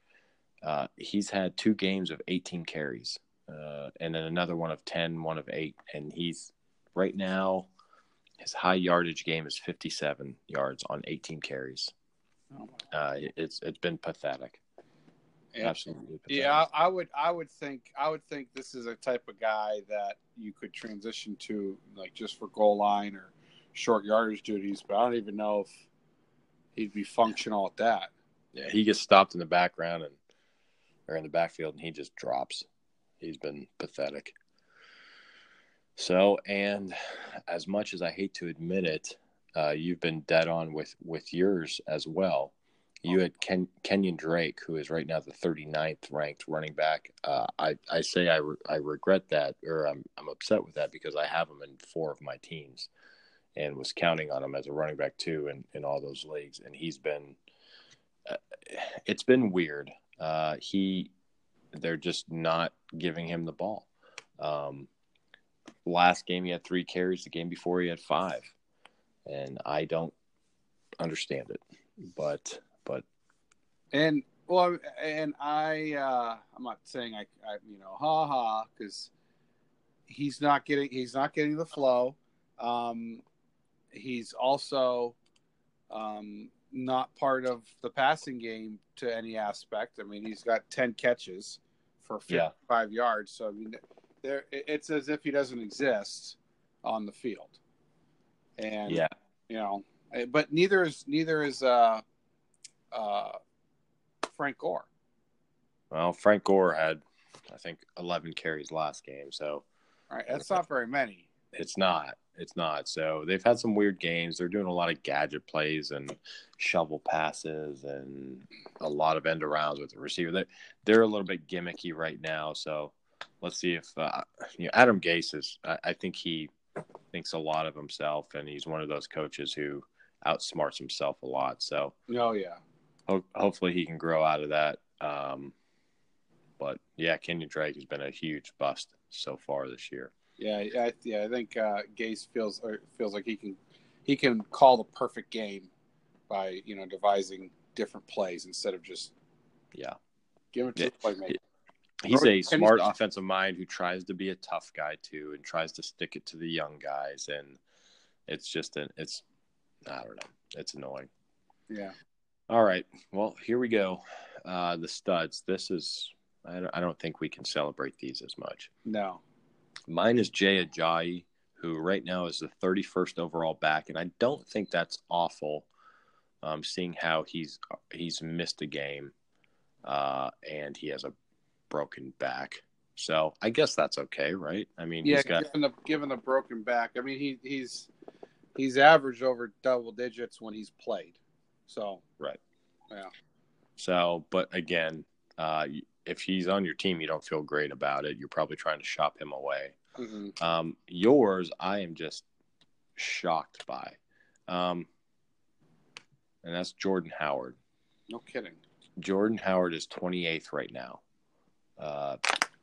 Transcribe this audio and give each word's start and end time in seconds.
Uh, 0.63 0.89
he's 0.97 1.31
had 1.31 1.57
two 1.57 1.75
games 1.75 2.11
of 2.11 2.21
18 2.29 2.65
carries, 2.65 3.19
uh, 3.49 3.91
and 3.99 4.15
then 4.15 4.25
another 4.25 4.55
one 4.57 4.71
of 4.71 4.85
10, 4.85 5.23
one 5.23 5.39
of 5.39 5.49
eight, 5.53 5.75
and 5.95 6.13
he's 6.13 6.53
right 6.95 7.17
now 7.17 7.67
his 8.41 8.53
high 8.55 8.75
yardage 8.75 9.25
game 9.25 9.47
is 9.47 9.59
57 9.59 10.35
yards 10.49 10.83
on 10.89 11.03
18 11.07 11.41
carries. 11.41 11.91
Uh, 12.93 13.15
it's 13.37 13.61
it's 13.63 13.79
been 13.79 13.99
pathetic. 13.99 14.61
Yeah. 15.55 15.69
Absolutely. 15.69 16.19
Pathetic. 16.19 16.43
Yeah, 16.43 16.67
I 16.73 16.87
would. 16.87 17.09
I 17.17 17.31
would 17.31 17.51
think. 17.51 17.91
I 17.99 18.09
would 18.09 18.25
think 18.29 18.49
this 18.55 18.75
is 18.75 18.87
a 18.87 18.95
type 18.95 19.25
of 19.29 19.41
guy 19.41 19.81
that 19.89 20.17
you 20.37 20.53
could 20.53 20.73
transition 20.73 21.37
to, 21.41 21.77
like 21.97 22.15
just 22.15 22.39
for 22.39 22.49
goal 22.49 22.77
line 22.77 23.15
or 23.15 23.33
short 23.73 24.05
yardage 24.05 24.43
duties. 24.43 24.83
But 24.87 24.97
I 24.97 25.05
don't 25.05 25.15
even 25.15 25.37
know 25.37 25.61
if 25.61 25.73
he'd 26.77 26.93
be 26.93 27.05
functional 27.05 27.67
at 27.67 27.77
that. 27.79 28.11
Yeah, 28.53 28.69
he 28.69 28.85
gets 28.85 29.01
stopped 29.01 29.35
in 29.35 29.41
the 29.41 29.47
background 29.47 30.05
and 30.05 30.15
or 31.09 31.17
in 31.17 31.23
the 31.23 31.29
backfield, 31.29 31.75
and 31.75 31.83
he 31.83 31.91
just 31.91 32.15
drops. 32.17 32.65
He's 33.19 33.37
been 33.37 33.67
pathetic. 33.79 34.33
So, 35.97 36.39
and 36.47 36.95
as 37.47 37.69
much 37.69 37.93
as 37.93 38.01
I 38.01 38.11
hate 38.11 38.33
to 38.35 38.49
admit 38.49 38.85
it, 38.85 39.17
uh, 39.57 39.71
you've 39.71 40.01
been 40.01 40.21
dead 40.21 40.49
on 40.49 40.73
with 40.73 40.95
with 41.03 41.33
yours 41.33 41.81
as 41.87 42.07
well. 42.07 42.53
You 43.03 43.21
had 43.21 43.41
Ken, 43.41 43.67
Kenyan 43.83 44.17
Drake, 44.17 44.59
who 44.67 44.77
is 44.77 44.91
right 44.91 45.07
now 45.07 45.21
the 45.21 45.33
39th 45.33 46.09
ranked 46.11 46.45
running 46.47 46.75
back. 46.75 47.11
Uh, 47.25 47.47
I, 47.59 47.77
I 47.91 48.03
say 48.03 48.29
I, 48.29 48.37
re- 48.37 48.57
I 48.69 48.75
regret 48.75 49.31
that, 49.31 49.57
or 49.65 49.87
I'm, 49.87 50.05
I'm 50.19 50.29
upset 50.29 50.63
with 50.63 50.75
that 50.75 50.93
because 50.93 51.17
I 51.17 51.25
have 51.25 51.49
him 51.49 51.63
in 51.65 51.79
four 51.95 52.13
of 52.13 52.21
my 52.21 52.37
teams 52.43 52.91
and 53.57 53.75
was 53.75 53.95
counting 53.95 54.31
on 54.31 54.45
him 54.45 54.55
as 54.55 54.67
a 54.67 54.73
running 54.73 54.97
back 54.97 55.17
too 55.17 55.49
in, 55.49 55.65
in 55.73 55.83
all 55.83 56.03
those 56.03 56.27
leagues. 56.29 56.61
And 56.63 56.77
he's 56.77 56.99
been, 56.99 57.37
uh, 58.31 58.37
it's 59.07 59.23
been 59.23 59.51
weird. 59.51 59.91
Uh, 60.19 60.57
he, 60.61 61.11
they're 61.73 61.97
just 61.97 62.31
not 62.31 62.75
giving 62.99 63.27
him 63.27 63.47
the 63.47 63.53
ball. 63.53 63.87
Um, 64.39 64.89
last 65.87 66.27
game 66.27 66.45
he 66.45 66.51
had 66.51 66.65
three 66.65 66.85
carries. 66.85 67.25
The 67.25 67.31
game 67.31 67.49
before 67.49 67.81
he 67.81 67.89
had 67.89 68.01
five, 68.01 68.43
and 69.27 69.59
I 69.65 69.85
don't 69.85 70.15
understand 70.99 71.51
it. 71.51 71.61
But 72.17 72.59
but 72.85 73.05
And 73.93 74.23
well, 74.47 74.79
and 75.03 75.35
I, 75.41 75.95
uh, 75.95 76.37
I'm 76.57 76.63
not 76.65 76.79
saying 76.85 77.15
I, 77.15 77.21
I 77.49 77.57
you 77.69 77.79
know, 77.79 77.95
ha 77.99 78.27
ha, 78.27 78.65
because 78.77 79.11
he's 80.07 80.41
not 80.41 80.65
getting 80.65 80.89
he's 80.91 81.15
not 81.15 81.33
getting 81.33 81.57
the 81.57 81.67
flow. 81.67 82.17
Um, 82.59 83.23
he's 83.91 84.33
also 84.33 85.15
um, 85.91 86.49
not 86.73 87.15
part 87.17 87.47
of 87.47 87.63
the 87.83 87.91
passing 87.91 88.39
game 88.39 88.79
to 88.97 89.15
any 89.15 89.37
aspect. 89.37 89.99
I 90.01 90.05
mean, 90.05 90.25
he's 90.25 90.43
got 90.43 90.69
ten 90.71 90.95
catches 90.95 91.61
for 92.05 92.21
Yeah. 92.29 92.49
55 92.49 92.93
yards. 92.93 93.31
So 93.31 93.49
I 93.49 93.53
mean, 93.53 93.77
there 94.23 94.45
it's 94.51 94.91
as 94.91 95.09
if 95.09 95.23
he 95.23 95.31
doesn't 95.31 95.61
exist 95.61 96.39
on 96.83 97.07
the 97.07 97.13
field. 97.13 97.60
And 98.59 98.91
yeah, 98.91 99.09
you 99.49 99.57
know, 99.57 99.85
eh, 100.13 100.27
but 100.27 100.53
neither 100.53 100.83
is 100.83 101.05
neither 101.07 101.43
is 101.43 101.63
uh, 101.63 102.01
uh, 102.93 103.33
Frank 104.37 104.59
Gore. 104.59 104.87
well 105.91 106.13
Frank 106.13 106.45
Gore 106.45 106.75
had 106.75 107.01
I 107.53 107.57
think 107.57 107.79
11 107.99 108.33
carries 108.35 108.71
last 108.71 109.05
game, 109.05 109.33
so 109.33 109.65
All 110.11 110.17
right, 110.17 110.27
that's 110.29 110.51
not 110.51 110.69
very 110.69 110.87
many. 110.87 111.29
it's 111.53 111.77
not 111.77 112.17
it's 112.41 112.57
not. 112.57 112.89
So 112.89 113.25
they've 113.27 113.45
had 113.45 113.59
some 113.59 113.75
weird 113.75 114.01
games. 114.01 114.39
They're 114.39 114.49
doing 114.49 114.67
a 114.67 114.73
lot 114.73 114.91
of 114.91 115.03
gadget 115.03 115.47
plays 115.47 115.91
and 115.91 116.17
shovel 116.57 117.03
passes 117.07 117.85
and 117.85 118.43
a 118.81 118.89
lot 118.89 119.19
of 119.19 119.27
end 119.27 119.43
arounds 119.43 119.79
with 119.79 119.91
the 119.91 120.01
receiver. 120.01 120.33
They 120.33 120.45
they're 120.85 121.03
a 121.03 121.07
little 121.07 121.27
bit 121.27 121.47
gimmicky 121.47 121.95
right 121.95 122.21
now. 122.21 122.55
So 122.55 122.93
let's 123.43 123.59
see 123.59 123.75
if 123.75 123.87
uh, 123.97 124.23
you 124.57 124.65
know 124.65 124.71
Adam 124.73 125.01
Gase 125.01 125.35
is. 125.35 125.59
I, 125.65 125.79
I 125.85 125.93
think 125.93 126.17
he 126.17 126.49
thinks 127.13 127.33
a 127.33 127.39
lot 127.39 127.67
of 127.67 127.75
himself, 127.75 128.35
and 128.35 128.49
he's 128.49 128.67
one 128.67 128.81
of 128.81 128.89
those 128.89 129.07
coaches 129.07 129.53
who 129.53 129.83
outsmarts 130.27 130.79
himself 130.79 131.23
a 131.23 131.27
lot. 131.27 131.63
So 131.63 131.95
Oh 132.17 132.33
yeah, 132.33 132.57
ho- 133.09 133.25
hopefully 133.35 133.73
he 133.73 133.87
can 133.87 133.99
grow 133.99 134.23
out 134.25 134.43
of 134.43 134.51
that. 134.51 134.79
Um, 135.01 135.53
but 136.59 136.79
yeah, 136.97 137.17
Kenyan 137.17 137.49
Drake 137.49 137.75
has 137.77 137.85
been 137.85 138.03
a 138.03 138.11
huge 138.11 138.53
bust 138.59 138.95
so 139.09 139.37
far 139.37 139.69
this 139.69 139.91
year. 139.91 140.13
yeah, 140.37 140.61
yeah. 140.61 140.83
I, 140.85 140.93
yeah, 141.03 141.25
I 141.25 141.29
think 141.29 141.57
uh, 141.57 141.83
Gase 141.97 142.29
feels 142.33 142.61
or 142.63 142.81
feels 142.99 143.15
like 143.15 143.25
he 143.25 143.37
can 143.37 143.57
he 144.03 144.17
can 144.17 144.43
call 144.51 144.77
the 144.77 144.85
perfect 144.85 145.31
game 145.31 145.69
by 146.29 146.61
you 146.65 146.77
know 146.77 146.87
devising 146.87 147.51
different 147.75 148.07
plays 148.09 148.45
instead 148.45 148.75
of 148.75 148.83
just 148.83 149.13
Yeah. 149.75 149.95
giving 150.53 150.71
it 150.71 150.77
to 150.77 150.85
the 150.85 150.91
playmaker. 150.91 151.37
He's 152.05 152.25
a 152.25 152.43
smart 152.43 152.81
offensive 152.83 153.23
mind 153.23 153.57
who 153.57 153.65
tries 153.65 154.05
to 154.05 154.15
be 154.15 154.31
a 154.31 154.35
tough 154.37 154.73
guy 154.75 154.97
too, 155.03 155.33
and 155.35 155.45
tries 155.45 155.73
to 155.73 155.83
stick 155.83 156.17
it 156.17 156.25
to 156.27 156.37
the 156.37 156.49
young 156.49 156.79
guys, 156.79 157.29
and 157.29 157.59
it's 158.27 158.49
just 158.49 158.77
an 158.77 158.89
it's 158.97 159.23
I 159.87 160.03
don't 160.03 160.17
know, 160.17 160.31
it's 160.57 160.75
annoying. 160.75 161.09
Yeah, 161.69 161.93
All 162.49 162.65
right, 162.65 162.87
well 163.13 163.37
here 163.45 163.59
we 163.59 163.69
go. 163.69 164.01
Uh, 164.45 164.77
the 164.77 164.89
studs. 164.89 165.43
This 165.47 165.71
is 165.71 166.13
I 166.47 166.55
don't, 166.55 166.71
I 166.73 166.81
don't 166.81 166.99
think 166.99 167.21
we 167.21 167.29
can 167.29 167.45
celebrate 167.45 167.99
these 167.99 168.23
as 168.23 168.39
much. 168.39 168.71
no, 168.85 169.21
Mine 169.87 170.19
is 170.19 170.31
Jay 170.31 170.65
Ajayi, 170.65 171.25
who 171.55 171.79
right 171.79 172.05
now 172.05 172.27
is 172.27 172.39
the 172.39 172.51
31st 172.63 173.19
overall 173.19 173.55
back, 173.55 173.89
and 173.89 173.99
I 173.99 174.11
don't 174.19 174.47
think 174.47 174.71
that's 174.71 174.99
awful. 175.11 175.67
Um, 176.43 176.65
seeing 176.65 176.95
how 176.95 177.25
he's 177.29 177.59
he's 177.93 178.23
missed 178.23 178.63
a 178.63 178.67
game, 178.67 179.13
uh, 179.85 180.31
and 180.51 180.75
he 180.75 180.89
has 180.89 181.05
a 181.05 181.13
broken 181.71 182.13
back, 182.19 182.63
so 183.01 183.33
I 183.41 183.49
guess 183.49 183.75
that's 183.75 183.97
okay, 183.97 184.35
right? 184.35 184.69
I 184.77 184.85
mean, 184.85 185.07
yeah. 185.07 185.17
he's 185.17 185.25
got 185.25 185.45
given 185.45 185.63
the 185.63 185.73
given 185.87 186.09
the 186.11 186.17
broken 186.17 186.63
back, 186.63 186.91
I 186.99 187.01
mean 187.01 187.19
he 187.19 187.39
he's 187.43 187.89
he's 188.57 188.77
averaged 188.77 189.23
over 189.23 189.55
double 189.63 189.93
digits 189.93 190.41
when 190.41 190.53
he's 190.53 190.71
played. 190.71 191.15
So 191.67 192.03
right. 192.19 192.41
Yeah. 192.91 193.09
So, 193.77 194.27
but 194.31 194.49
again, 194.53 195.05
uh, 195.39 195.67
if 196.05 196.21
he's 196.21 196.49
on 196.49 196.65
your 196.65 196.75
team, 196.75 197.01
you 197.01 197.07
don't 197.07 197.25
feel 197.25 197.43
great 197.43 197.73
about 197.73 198.05
it. 198.05 198.19
You're 198.19 198.29
probably 198.29 198.57
trying 198.57 198.79
to 198.79 198.85
shop 198.85 199.19
him 199.19 199.33
away. 199.33 199.71
mhm. 199.97 200.43
Um, 200.43 200.77
yours, 200.87 201.51
I 201.59 201.79
am 201.79 201.95
just 201.95 202.25
shocked 202.97 203.67
by, 203.67 203.93
um, 204.49 204.87
and 206.45 206.55
that's 206.55 206.73
Jordan 206.73 207.13
Howard. 207.19 207.57
no 208.11 208.19
kidding. 208.19 208.53
Jordan 208.99 209.39
Howard 209.39 209.73
is 209.73 209.87
28th 209.87 210.53
right 210.53 210.71
now. 210.73 211.01
Uh, 211.81 212.17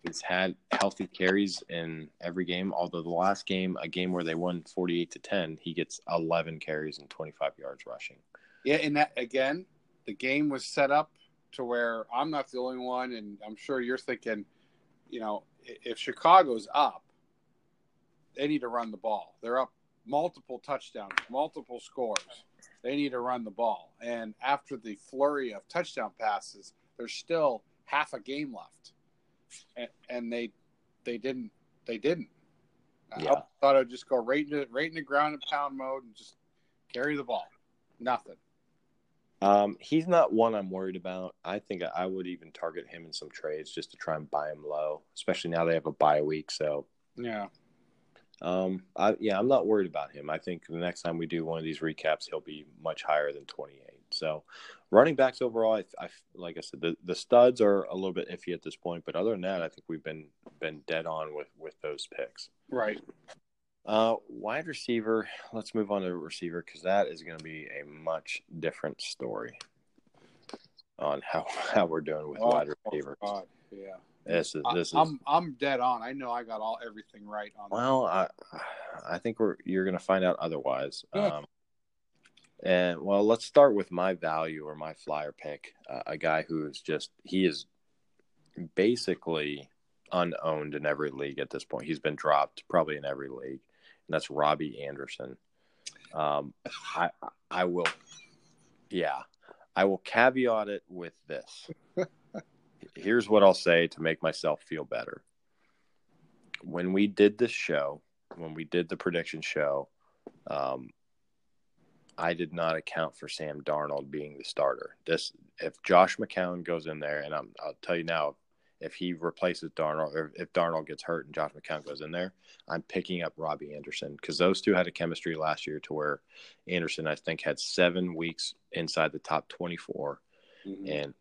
he's 0.03 0.21
had 0.21 0.55
healthy 0.71 1.07
carries 1.07 1.63
in 1.69 2.09
every 2.21 2.45
game. 2.45 2.73
Although 2.73 3.01
the 3.01 3.09
last 3.09 3.45
game, 3.45 3.77
a 3.81 3.87
game 3.87 4.11
where 4.11 4.23
they 4.23 4.35
won 4.35 4.63
48 4.63 5.11
to 5.11 5.19
10, 5.19 5.57
he 5.61 5.73
gets 5.73 6.01
11 6.09 6.59
carries 6.59 6.99
and 6.99 7.09
25 7.09 7.53
yards 7.57 7.85
rushing. 7.85 8.17
Yeah, 8.63 8.75
and 8.75 8.97
that 8.97 9.11
again, 9.17 9.65
the 10.05 10.13
game 10.13 10.49
was 10.49 10.65
set 10.65 10.91
up 10.91 11.11
to 11.53 11.63
where 11.63 12.05
I'm 12.13 12.29
not 12.29 12.51
the 12.51 12.59
only 12.59 12.77
one, 12.77 13.13
and 13.13 13.37
I'm 13.45 13.55
sure 13.55 13.81
you're 13.81 13.97
thinking, 13.97 14.45
you 15.09 15.19
know, 15.19 15.43
if 15.63 15.97
Chicago's 15.97 16.67
up, 16.73 17.03
they 18.35 18.47
need 18.47 18.61
to 18.61 18.67
run 18.67 18.91
the 18.91 18.97
ball. 18.97 19.37
They're 19.41 19.59
up 19.59 19.71
multiple 20.05 20.59
touchdowns, 20.59 21.13
multiple 21.29 21.79
scores. 21.79 22.43
They 22.83 22.95
need 22.95 23.11
to 23.11 23.19
run 23.19 23.43
the 23.43 23.51
ball. 23.51 23.93
And 24.01 24.33
after 24.41 24.77
the 24.77 24.95
flurry 25.09 25.53
of 25.53 25.67
touchdown 25.67 26.11
passes, 26.19 26.73
there's 26.97 27.13
still 27.13 27.63
half 27.85 28.13
a 28.13 28.19
game 28.19 28.55
left, 28.55 28.93
and, 29.75 29.87
and 30.09 30.31
they 30.31 30.51
they 31.03 31.17
didn't 31.17 31.51
they 31.85 31.97
didn't. 31.97 32.29
Yeah. 33.17 33.33
I 33.33 33.41
thought 33.61 33.75
I'd 33.77 33.89
just 33.89 34.09
go 34.09 34.17
right 34.17 34.43
into 34.43 34.67
right 34.69 34.89
in 34.89 34.95
the 34.95 35.01
ground 35.01 35.33
and 35.33 35.43
pound 35.49 35.77
mode 35.77 36.03
and 36.03 36.15
just 36.15 36.35
carry 36.93 37.15
the 37.15 37.23
ball. 37.23 37.47
Nothing. 37.99 38.35
Um, 39.41 39.77
he's 39.79 40.07
not 40.07 40.33
one 40.33 40.55
I'm 40.55 40.71
worried 40.71 40.95
about. 40.95 41.35
I 41.45 41.59
think 41.59 41.83
I 41.83 42.05
would 42.05 42.25
even 42.27 42.51
target 42.51 42.87
him 42.87 43.05
in 43.05 43.13
some 43.13 43.29
trades 43.29 43.71
just 43.71 43.91
to 43.91 43.97
try 43.97 44.15
and 44.15 44.29
buy 44.31 44.49
him 44.51 44.63
low, 44.67 45.03
especially 45.15 45.51
now 45.51 45.63
they 45.63 45.75
have 45.75 45.85
a 45.85 45.91
bye 45.91 46.21
week. 46.21 46.49
So, 46.49 46.87
Yeah. 47.15 47.47
um, 48.41 48.83
I, 48.95 49.15
yeah, 49.19 49.37
I'm 49.37 49.47
not 49.47 49.67
worried 49.67 49.87
about 49.87 50.11
him. 50.11 50.31
I 50.31 50.39
think 50.39 50.65
the 50.67 50.77
next 50.77 51.03
time 51.03 51.19
we 51.19 51.27
do 51.27 51.45
one 51.45 51.59
of 51.59 51.63
these 51.63 51.81
recaps, 51.81 52.27
he'll 52.27 52.41
be 52.41 52.65
much 52.81 53.03
higher 53.03 53.31
than 53.31 53.45
28. 53.45 53.79
So, 54.09 54.43
running 54.91 55.15
backs 55.15 55.41
overall, 55.41 55.75
I, 55.75 55.83
I 56.03 56.09
like 56.35 56.57
I 56.57 56.61
said, 56.61 56.81
the, 56.81 56.95
the 57.03 57.15
studs 57.15 57.61
are 57.61 57.83
a 57.83 57.95
little 57.95 58.13
bit 58.13 58.29
iffy 58.29 58.53
at 58.53 58.63
this 58.63 58.75
point, 58.75 59.03
but 59.05 59.15
other 59.15 59.31
than 59.31 59.41
that, 59.41 59.61
I 59.61 59.69
think 59.69 59.83
we've 59.87 60.03
been 60.03 60.27
been 60.59 60.81
dead 60.87 61.05
on 61.05 61.35
with 61.35 61.47
with 61.57 61.79
those 61.81 62.07
picks. 62.15 62.49
Right. 62.69 62.99
Uh, 63.85 64.15
wide 64.27 64.67
receiver. 64.67 65.27
Let's 65.53 65.73
move 65.73 65.91
on 65.91 66.01
to 66.01 66.15
receiver 66.15 66.61
because 66.65 66.81
that 66.81 67.07
is 67.07 67.23
going 67.23 67.37
to 67.37 67.43
be 67.43 67.67
a 67.67 67.85
much 67.85 68.43
different 68.59 69.01
story 69.01 69.57
on 70.99 71.21
how 71.25 71.45
how 71.73 71.85
we're 71.85 72.01
doing 72.01 72.29
with 72.29 72.39
wide 72.39 72.67
receivers. 72.85 73.17
Oh, 73.21 73.43
Yeah. 73.71 73.95
This 74.25 74.55
is 74.55 74.63
this 74.73 74.89
is 74.89 74.93
I, 74.93 75.01
am 75.01 75.19
I'm 75.25 75.53
dead 75.53 75.79
on. 75.79 76.01
I 76.03 76.11
know 76.11 76.31
I 76.31 76.43
got 76.43 76.59
all 76.59 76.77
everything 76.85 77.25
right 77.25 77.53
on. 77.57 77.69
well. 77.71 78.05
I 78.05 78.27
I 79.09 79.19
think 79.19 79.39
we're 79.39 79.55
you're 79.63 79.85
going 79.85 79.97
to 79.97 80.03
find 80.03 80.25
out 80.25 80.37
otherwise. 80.39 81.05
Um, 81.13 81.45
and 82.63 82.99
well, 83.01 83.25
let's 83.25 83.45
start 83.45 83.75
with 83.75 83.91
my 83.91 84.13
value 84.13 84.65
or 84.65 84.75
my 84.75 84.93
flyer 84.93 85.31
pick. 85.31 85.73
Uh, 85.89 86.01
a 86.07 86.17
guy 86.17 86.43
who 86.47 86.65
is 86.67 86.81
just 86.81 87.11
he 87.23 87.45
is 87.45 87.65
basically 88.75 89.69
unowned 90.11 90.73
in 90.73 90.85
every 90.85 91.11
league 91.11 91.39
at 91.39 91.49
this 91.49 91.63
point. 91.63 91.85
He's 91.85 91.99
been 91.99 92.15
dropped 92.15 92.63
probably 92.67 92.97
in 92.97 93.05
every 93.05 93.29
league, 93.29 93.59
and 94.07 94.09
that's 94.09 94.31
Robbie 94.31 94.83
Anderson. 94.83 95.37
Um, 96.13 96.53
I 96.95 97.09
I 97.51 97.65
will, 97.65 97.87
yeah, 98.89 99.21
I 99.75 99.85
will 99.85 99.99
caveat 99.99 100.69
it 100.69 100.83
with 100.89 101.13
this. 101.27 101.69
Here's 102.95 103.29
what 103.29 103.43
I'll 103.43 103.53
say 103.53 103.87
to 103.87 104.01
make 104.01 104.23
myself 104.23 104.61
feel 104.63 104.83
better. 104.83 105.23
When 106.63 106.93
we 106.93 107.05
did 107.05 107.37
this 107.37 107.51
show, 107.51 108.01
when 108.35 108.55
we 108.55 108.63
did 108.63 108.89
the 108.89 108.97
prediction 108.97 109.41
show, 109.41 109.89
um, 110.47 110.89
I 112.17 112.33
did 112.33 112.53
not 112.53 112.75
account 112.75 113.15
for 113.15 113.27
Sam 113.27 113.61
Darnold 113.61 114.09
being 114.09 114.37
the 114.37 114.43
starter. 114.43 114.95
This 115.05 115.31
if 115.59 115.81
Josh 115.83 116.17
McCown 116.17 116.63
goes 116.63 116.87
in 116.87 116.99
there, 116.99 117.21
and 117.21 117.33
I'm, 117.33 117.49
I'll 117.63 117.77
tell 117.81 117.95
you 117.95 118.03
now, 118.03 118.35
if 118.79 118.93
he 118.93 119.13
replaces 119.13 119.71
Darnold, 119.71 120.13
or 120.13 120.31
if 120.35 120.51
Darnold 120.53 120.87
gets 120.87 121.03
hurt 121.03 121.25
and 121.25 121.33
Josh 121.33 121.51
McCown 121.51 121.85
goes 121.85 122.01
in 122.01 122.11
there, 122.11 122.33
I'm 122.69 122.83
picking 122.83 123.23
up 123.23 123.33
Robbie 123.37 123.75
Anderson 123.75 124.15
because 124.19 124.37
those 124.37 124.61
two 124.61 124.73
had 124.73 124.87
a 124.87 124.91
chemistry 124.91 125.35
last 125.35 125.65
year 125.65 125.79
to 125.81 125.93
where 125.93 126.21
Anderson, 126.67 127.07
I 127.07 127.15
think, 127.15 127.41
had 127.41 127.59
seven 127.59 128.13
weeks 128.15 128.53
inside 128.71 129.11
the 129.11 129.19
top 129.19 129.47
24, 129.49 130.21
mm-hmm. 130.67 130.87
and 130.87 131.13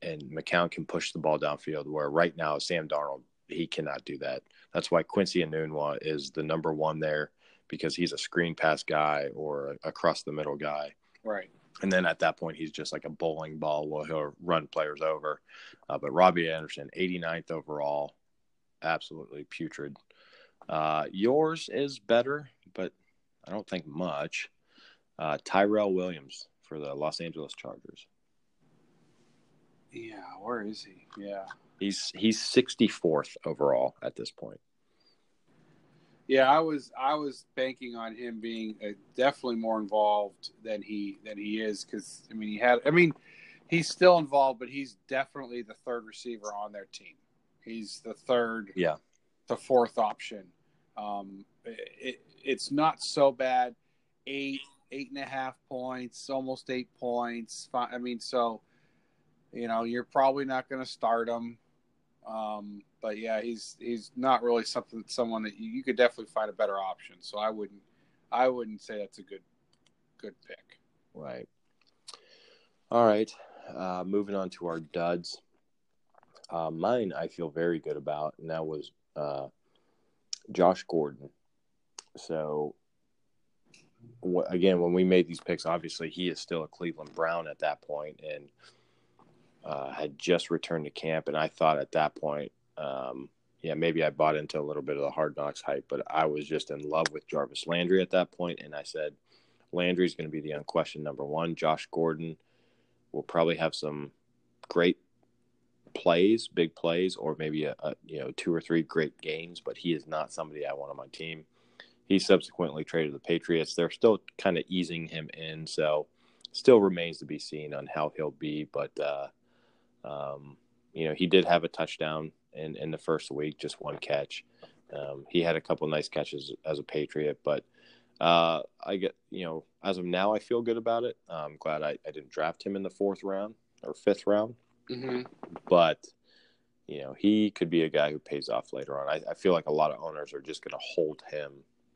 and 0.00 0.22
McCown 0.22 0.70
can 0.70 0.86
push 0.86 1.12
the 1.12 1.18
ball 1.18 1.38
downfield. 1.38 1.86
Where 1.86 2.10
right 2.10 2.36
now 2.36 2.58
Sam 2.58 2.88
Darnold 2.88 3.22
he 3.48 3.66
cannot 3.66 4.04
do 4.04 4.18
that. 4.18 4.42
That's 4.72 4.90
why 4.90 5.02
Quincy 5.02 5.44
Enunwa 5.44 5.98
is 6.02 6.30
the 6.30 6.42
number 6.42 6.72
one 6.72 7.00
there 7.00 7.30
because 7.68 7.94
he's 7.94 8.12
a 8.12 8.18
screen 8.18 8.54
pass 8.54 8.82
guy 8.82 9.28
or 9.34 9.76
a 9.84 9.88
across 9.88 10.22
the 10.22 10.32
middle 10.32 10.56
guy. 10.56 10.94
Right. 11.24 11.50
And 11.82 11.92
then 11.92 12.06
at 12.06 12.18
that 12.20 12.38
point, 12.38 12.56
he's 12.56 12.72
just 12.72 12.92
like 12.92 13.04
a 13.04 13.10
bowling 13.10 13.58
ball 13.58 13.88
where 13.88 14.06
he'll 14.06 14.34
run 14.42 14.66
players 14.66 15.00
over. 15.00 15.40
Uh, 15.88 15.98
but 15.98 16.12
Robbie 16.12 16.50
Anderson, 16.50 16.90
89th 16.96 17.50
overall, 17.52 18.14
absolutely 18.82 19.44
putrid. 19.44 19.96
Uh, 20.68 21.04
yours 21.12 21.70
is 21.72 21.98
better, 21.98 22.50
but 22.74 22.92
I 23.46 23.52
don't 23.52 23.68
think 23.68 23.86
much. 23.86 24.50
Uh, 25.18 25.38
Tyrell 25.44 25.92
Williams 25.92 26.48
for 26.62 26.78
the 26.78 26.94
Los 26.94 27.20
Angeles 27.20 27.52
Chargers. 27.54 28.06
Yeah, 29.90 30.22
where 30.40 30.62
is 30.62 30.84
he? 30.84 31.06
Yeah, 31.16 31.46
he's 31.80 32.12
he's 32.14 32.38
64th 32.38 33.36
overall 33.46 33.94
at 34.02 34.14
this 34.16 34.30
point. 34.30 34.60
Yeah, 36.28 36.48
I 36.48 36.60
was 36.60 36.92
I 36.96 37.14
was 37.14 37.46
banking 37.56 37.96
on 37.96 38.14
him 38.14 38.38
being 38.38 38.76
uh, 38.84 38.88
definitely 39.16 39.56
more 39.56 39.80
involved 39.80 40.50
than 40.62 40.82
he 40.82 41.18
than 41.24 41.38
he 41.38 41.60
is 41.60 41.84
because 41.84 42.22
I 42.30 42.34
mean 42.34 42.50
he 42.50 42.58
had 42.58 42.80
I 42.84 42.90
mean 42.90 43.12
he's 43.68 43.88
still 43.88 44.18
involved, 44.18 44.60
but 44.60 44.68
he's 44.68 44.96
definitely 45.08 45.62
the 45.62 45.74
third 45.86 46.04
receiver 46.04 46.52
on 46.54 46.70
their 46.70 46.86
team. 46.92 47.14
He's 47.64 48.00
the 48.04 48.14
third, 48.14 48.72
yeah, 48.76 48.96
the 49.46 49.56
fourth 49.56 49.98
option. 49.98 50.44
Um, 50.96 51.44
it, 51.64 52.20
it's 52.44 52.70
not 52.70 53.02
so 53.02 53.32
bad. 53.32 53.74
Eight 54.26 54.60
eight 54.90 55.10
and 55.10 55.18
a 55.18 55.28
half 55.28 55.54
points, 55.68 56.28
almost 56.30 56.70
eight 56.70 56.88
points. 56.98 57.68
I 57.72 57.98
mean, 57.98 58.20
so 58.20 58.60
you 59.52 59.68
know 59.68 59.84
you're 59.84 60.04
probably 60.04 60.44
not 60.44 60.68
going 60.68 60.82
to 60.82 60.90
start 60.90 61.28
him. 61.28 61.58
Um, 62.28 62.82
but 63.00 63.18
yeah, 63.18 63.40
he's 63.40 63.76
he's 63.80 64.10
not 64.16 64.42
really 64.42 64.64
something 64.64 65.02
someone 65.06 65.42
that 65.44 65.58
you, 65.58 65.70
you, 65.70 65.82
could 65.82 65.96
definitely 65.96 66.30
find 66.32 66.50
a 66.50 66.52
better 66.52 66.78
option. 66.78 67.16
So 67.20 67.38
I 67.38 67.50
wouldn't 67.50 67.80
I 68.30 68.48
wouldn't 68.48 68.82
say 68.82 68.98
that's 68.98 69.18
a 69.18 69.22
good 69.22 69.40
good 70.18 70.34
pick. 70.46 70.78
Right. 71.14 71.48
All 72.90 73.06
right. 73.06 73.32
Uh, 73.74 74.04
moving 74.06 74.34
on 74.34 74.50
to 74.50 74.66
our 74.66 74.80
duds. 74.80 75.40
Uh, 76.50 76.70
mine 76.70 77.12
I 77.16 77.28
feel 77.28 77.50
very 77.50 77.78
good 77.78 77.96
about, 77.96 78.34
and 78.38 78.50
that 78.50 78.66
was 78.66 78.92
uh, 79.16 79.46
Josh 80.52 80.84
Gordon. 80.88 81.30
So 82.16 82.74
again, 84.50 84.80
when 84.80 84.92
we 84.92 85.04
made 85.04 85.28
these 85.28 85.40
picks, 85.40 85.66
obviously 85.66 86.10
he 86.10 86.28
is 86.28 86.40
still 86.40 86.64
a 86.64 86.68
Cleveland 86.68 87.14
Brown 87.14 87.48
at 87.48 87.58
that 87.60 87.80
point, 87.82 88.20
and 88.22 88.48
uh, 89.64 89.92
had 89.92 90.18
just 90.18 90.50
returned 90.50 90.84
to 90.84 90.90
camp, 90.90 91.28
and 91.28 91.36
I 91.36 91.48
thought 91.48 91.78
at 91.78 91.92
that 91.92 92.14
point, 92.14 92.52
um, 92.76 93.28
yeah, 93.62 93.74
maybe 93.74 94.04
I 94.04 94.10
bought 94.10 94.36
into 94.36 94.60
a 94.60 94.62
little 94.62 94.82
bit 94.82 94.96
of 94.96 95.02
the 95.02 95.10
hard 95.10 95.36
knocks 95.36 95.60
hype, 95.60 95.86
but 95.88 96.02
I 96.08 96.26
was 96.26 96.46
just 96.46 96.70
in 96.70 96.80
love 96.88 97.06
with 97.12 97.26
Jarvis 97.26 97.66
Landry 97.66 98.00
at 98.00 98.10
that 98.10 98.30
point, 98.30 98.60
and 98.62 98.74
I 98.74 98.84
said 98.84 99.14
Landry's 99.72 100.14
going 100.14 100.28
to 100.28 100.32
be 100.32 100.40
the 100.40 100.52
unquestioned 100.52 101.04
number 101.04 101.24
one. 101.24 101.54
Josh 101.54 101.88
Gordon 101.90 102.36
will 103.12 103.22
probably 103.22 103.56
have 103.56 103.74
some 103.74 104.12
great 104.68 104.98
plays, 105.94 106.48
big 106.48 106.74
plays, 106.74 107.16
or 107.16 107.36
maybe 107.38 107.64
a, 107.64 107.74
a, 107.80 107.94
you 108.06 108.20
know 108.20 108.30
two 108.36 108.54
or 108.54 108.60
three 108.60 108.82
great 108.82 109.20
games, 109.20 109.60
but 109.60 109.76
he 109.76 109.92
is 109.92 110.06
not 110.06 110.32
somebody 110.32 110.64
I 110.64 110.72
want 110.72 110.90
on 110.90 110.96
my 110.96 111.08
team. 111.08 111.44
He 112.06 112.18
subsequently 112.18 112.84
traded 112.84 113.12
the 113.12 113.18
Patriots. 113.18 113.74
They're 113.74 113.90
still 113.90 114.18
kind 114.38 114.56
of 114.56 114.64
easing 114.68 115.08
him 115.08 115.28
in, 115.34 115.66
so 115.66 116.06
still 116.52 116.80
remains 116.80 117.18
to 117.18 117.26
be 117.26 117.38
seen 117.38 117.74
on 117.74 117.88
how 117.92 118.12
he'll 118.16 118.30
be. 118.30 118.68
But 118.72 118.98
uh, 118.98 119.28
um, 120.04 120.56
you 120.92 121.08
know, 121.08 121.14
he 121.14 121.26
did 121.26 121.44
have 121.44 121.64
a 121.64 121.68
touchdown 121.68 122.32
in, 122.52 122.76
in 122.76 122.90
the 122.90 122.98
first 122.98 123.30
week, 123.30 123.58
just 123.58 123.80
one 123.80 123.98
catch. 123.98 124.44
Um, 124.92 125.26
he 125.28 125.42
had 125.42 125.56
a 125.56 125.60
couple 125.60 125.86
nice 125.88 126.08
catches 126.08 126.52
as 126.64 126.78
a 126.78 126.82
Patriot, 126.82 127.38
but 127.44 127.64
uh, 128.20 128.62
I 128.84 128.96
get, 128.96 129.14
you 129.30 129.44
know, 129.44 129.64
as 129.84 129.98
of 129.98 130.04
now, 130.04 130.34
I 130.34 130.38
feel 130.38 130.62
good 130.62 130.76
about 130.76 131.04
it. 131.04 131.16
I'm 131.28 131.56
glad 131.58 131.82
I, 131.82 131.98
I 132.06 132.10
didn't 132.10 132.30
draft 132.30 132.64
him 132.64 132.74
in 132.74 132.82
the 132.82 132.90
fourth 132.90 133.22
round 133.22 133.54
or 133.82 133.94
fifth 133.94 134.26
round. 134.26 134.54
Mm-hmm. 134.90 135.22
But, 135.68 136.04
you 136.86 137.02
know, 137.02 137.14
he 137.16 137.50
could 137.50 137.70
be 137.70 137.82
a 137.82 137.88
guy 137.88 138.10
who 138.10 138.18
pays 138.18 138.48
off 138.48 138.72
later 138.72 138.98
on. 138.98 139.08
I, 139.08 139.20
I 139.30 139.34
feel 139.34 139.52
like 139.52 139.66
a 139.66 139.72
lot 139.72 139.92
of 139.92 140.02
owners 140.02 140.32
are 140.32 140.40
just 140.40 140.64
going 140.64 140.72
to 140.72 140.84
hold 140.94 141.22
him 141.30 141.52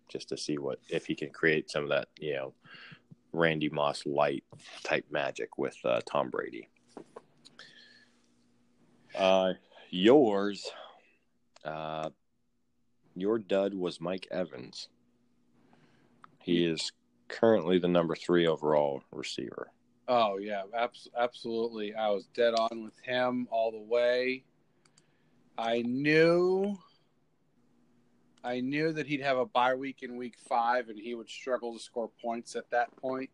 just 0.09 0.29
to 0.29 0.37
see 0.37 0.59
what, 0.59 0.79
if 0.91 1.07
he 1.07 1.15
can 1.15 1.31
create 1.31 1.71
some 1.71 1.85
of 1.85 1.89
that, 1.89 2.09
you 2.21 2.35
know, 2.35 2.55
Randy 3.33 3.71
Moss 3.71 4.05
light 4.05 4.45
type 4.85 5.07
magic 5.11 5.57
with 5.57 5.77
uh, 5.85 6.03
Tom 6.07 6.29
Brady. 6.29 6.69
Uh, 9.15 9.53
yours, 9.91 10.71
uh, 11.65 12.11
your 13.15 13.39
dud 13.39 13.75
was 13.75 14.01
Mike 14.01 14.27
Evans. 14.31 14.89
He 16.39 16.65
is 16.65 16.93
currently 17.29 17.79
the 17.79 17.89
number 17.89 18.15
three 18.15 18.47
overall 18.47 19.03
receiver. 19.13 19.71
Oh 20.09 20.39
yeah, 20.39 20.63
abs- 20.77 21.09
absolutely. 21.17 21.95
I 21.95 22.11
was 22.11 22.27
dead 22.35 22.55
on 22.55 22.85
with 22.85 22.99
him 23.01 23.47
all 23.51 23.71
the 23.71 23.79
way. 23.79 24.45
I 25.57 25.83
knew, 25.83 26.77
I 28.43 28.61
knew 28.61 28.93
that 28.93 29.07
he'd 29.07 29.21
have 29.21 29.39
a 29.39 29.47
bye 29.47 29.75
week 29.75 29.99
in 30.03 30.17
week 30.17 30.35
five, 30.49 30.89
and 30.89 30.99
he 30.99 31.15
would 31.15 31.29
struggle 31.29 31.75
to 31.75 31.79
score 31.79 32.11
points 32.21 32.57
at 32.57 32.69
that 32.71 32.95
point. 32.97 33.31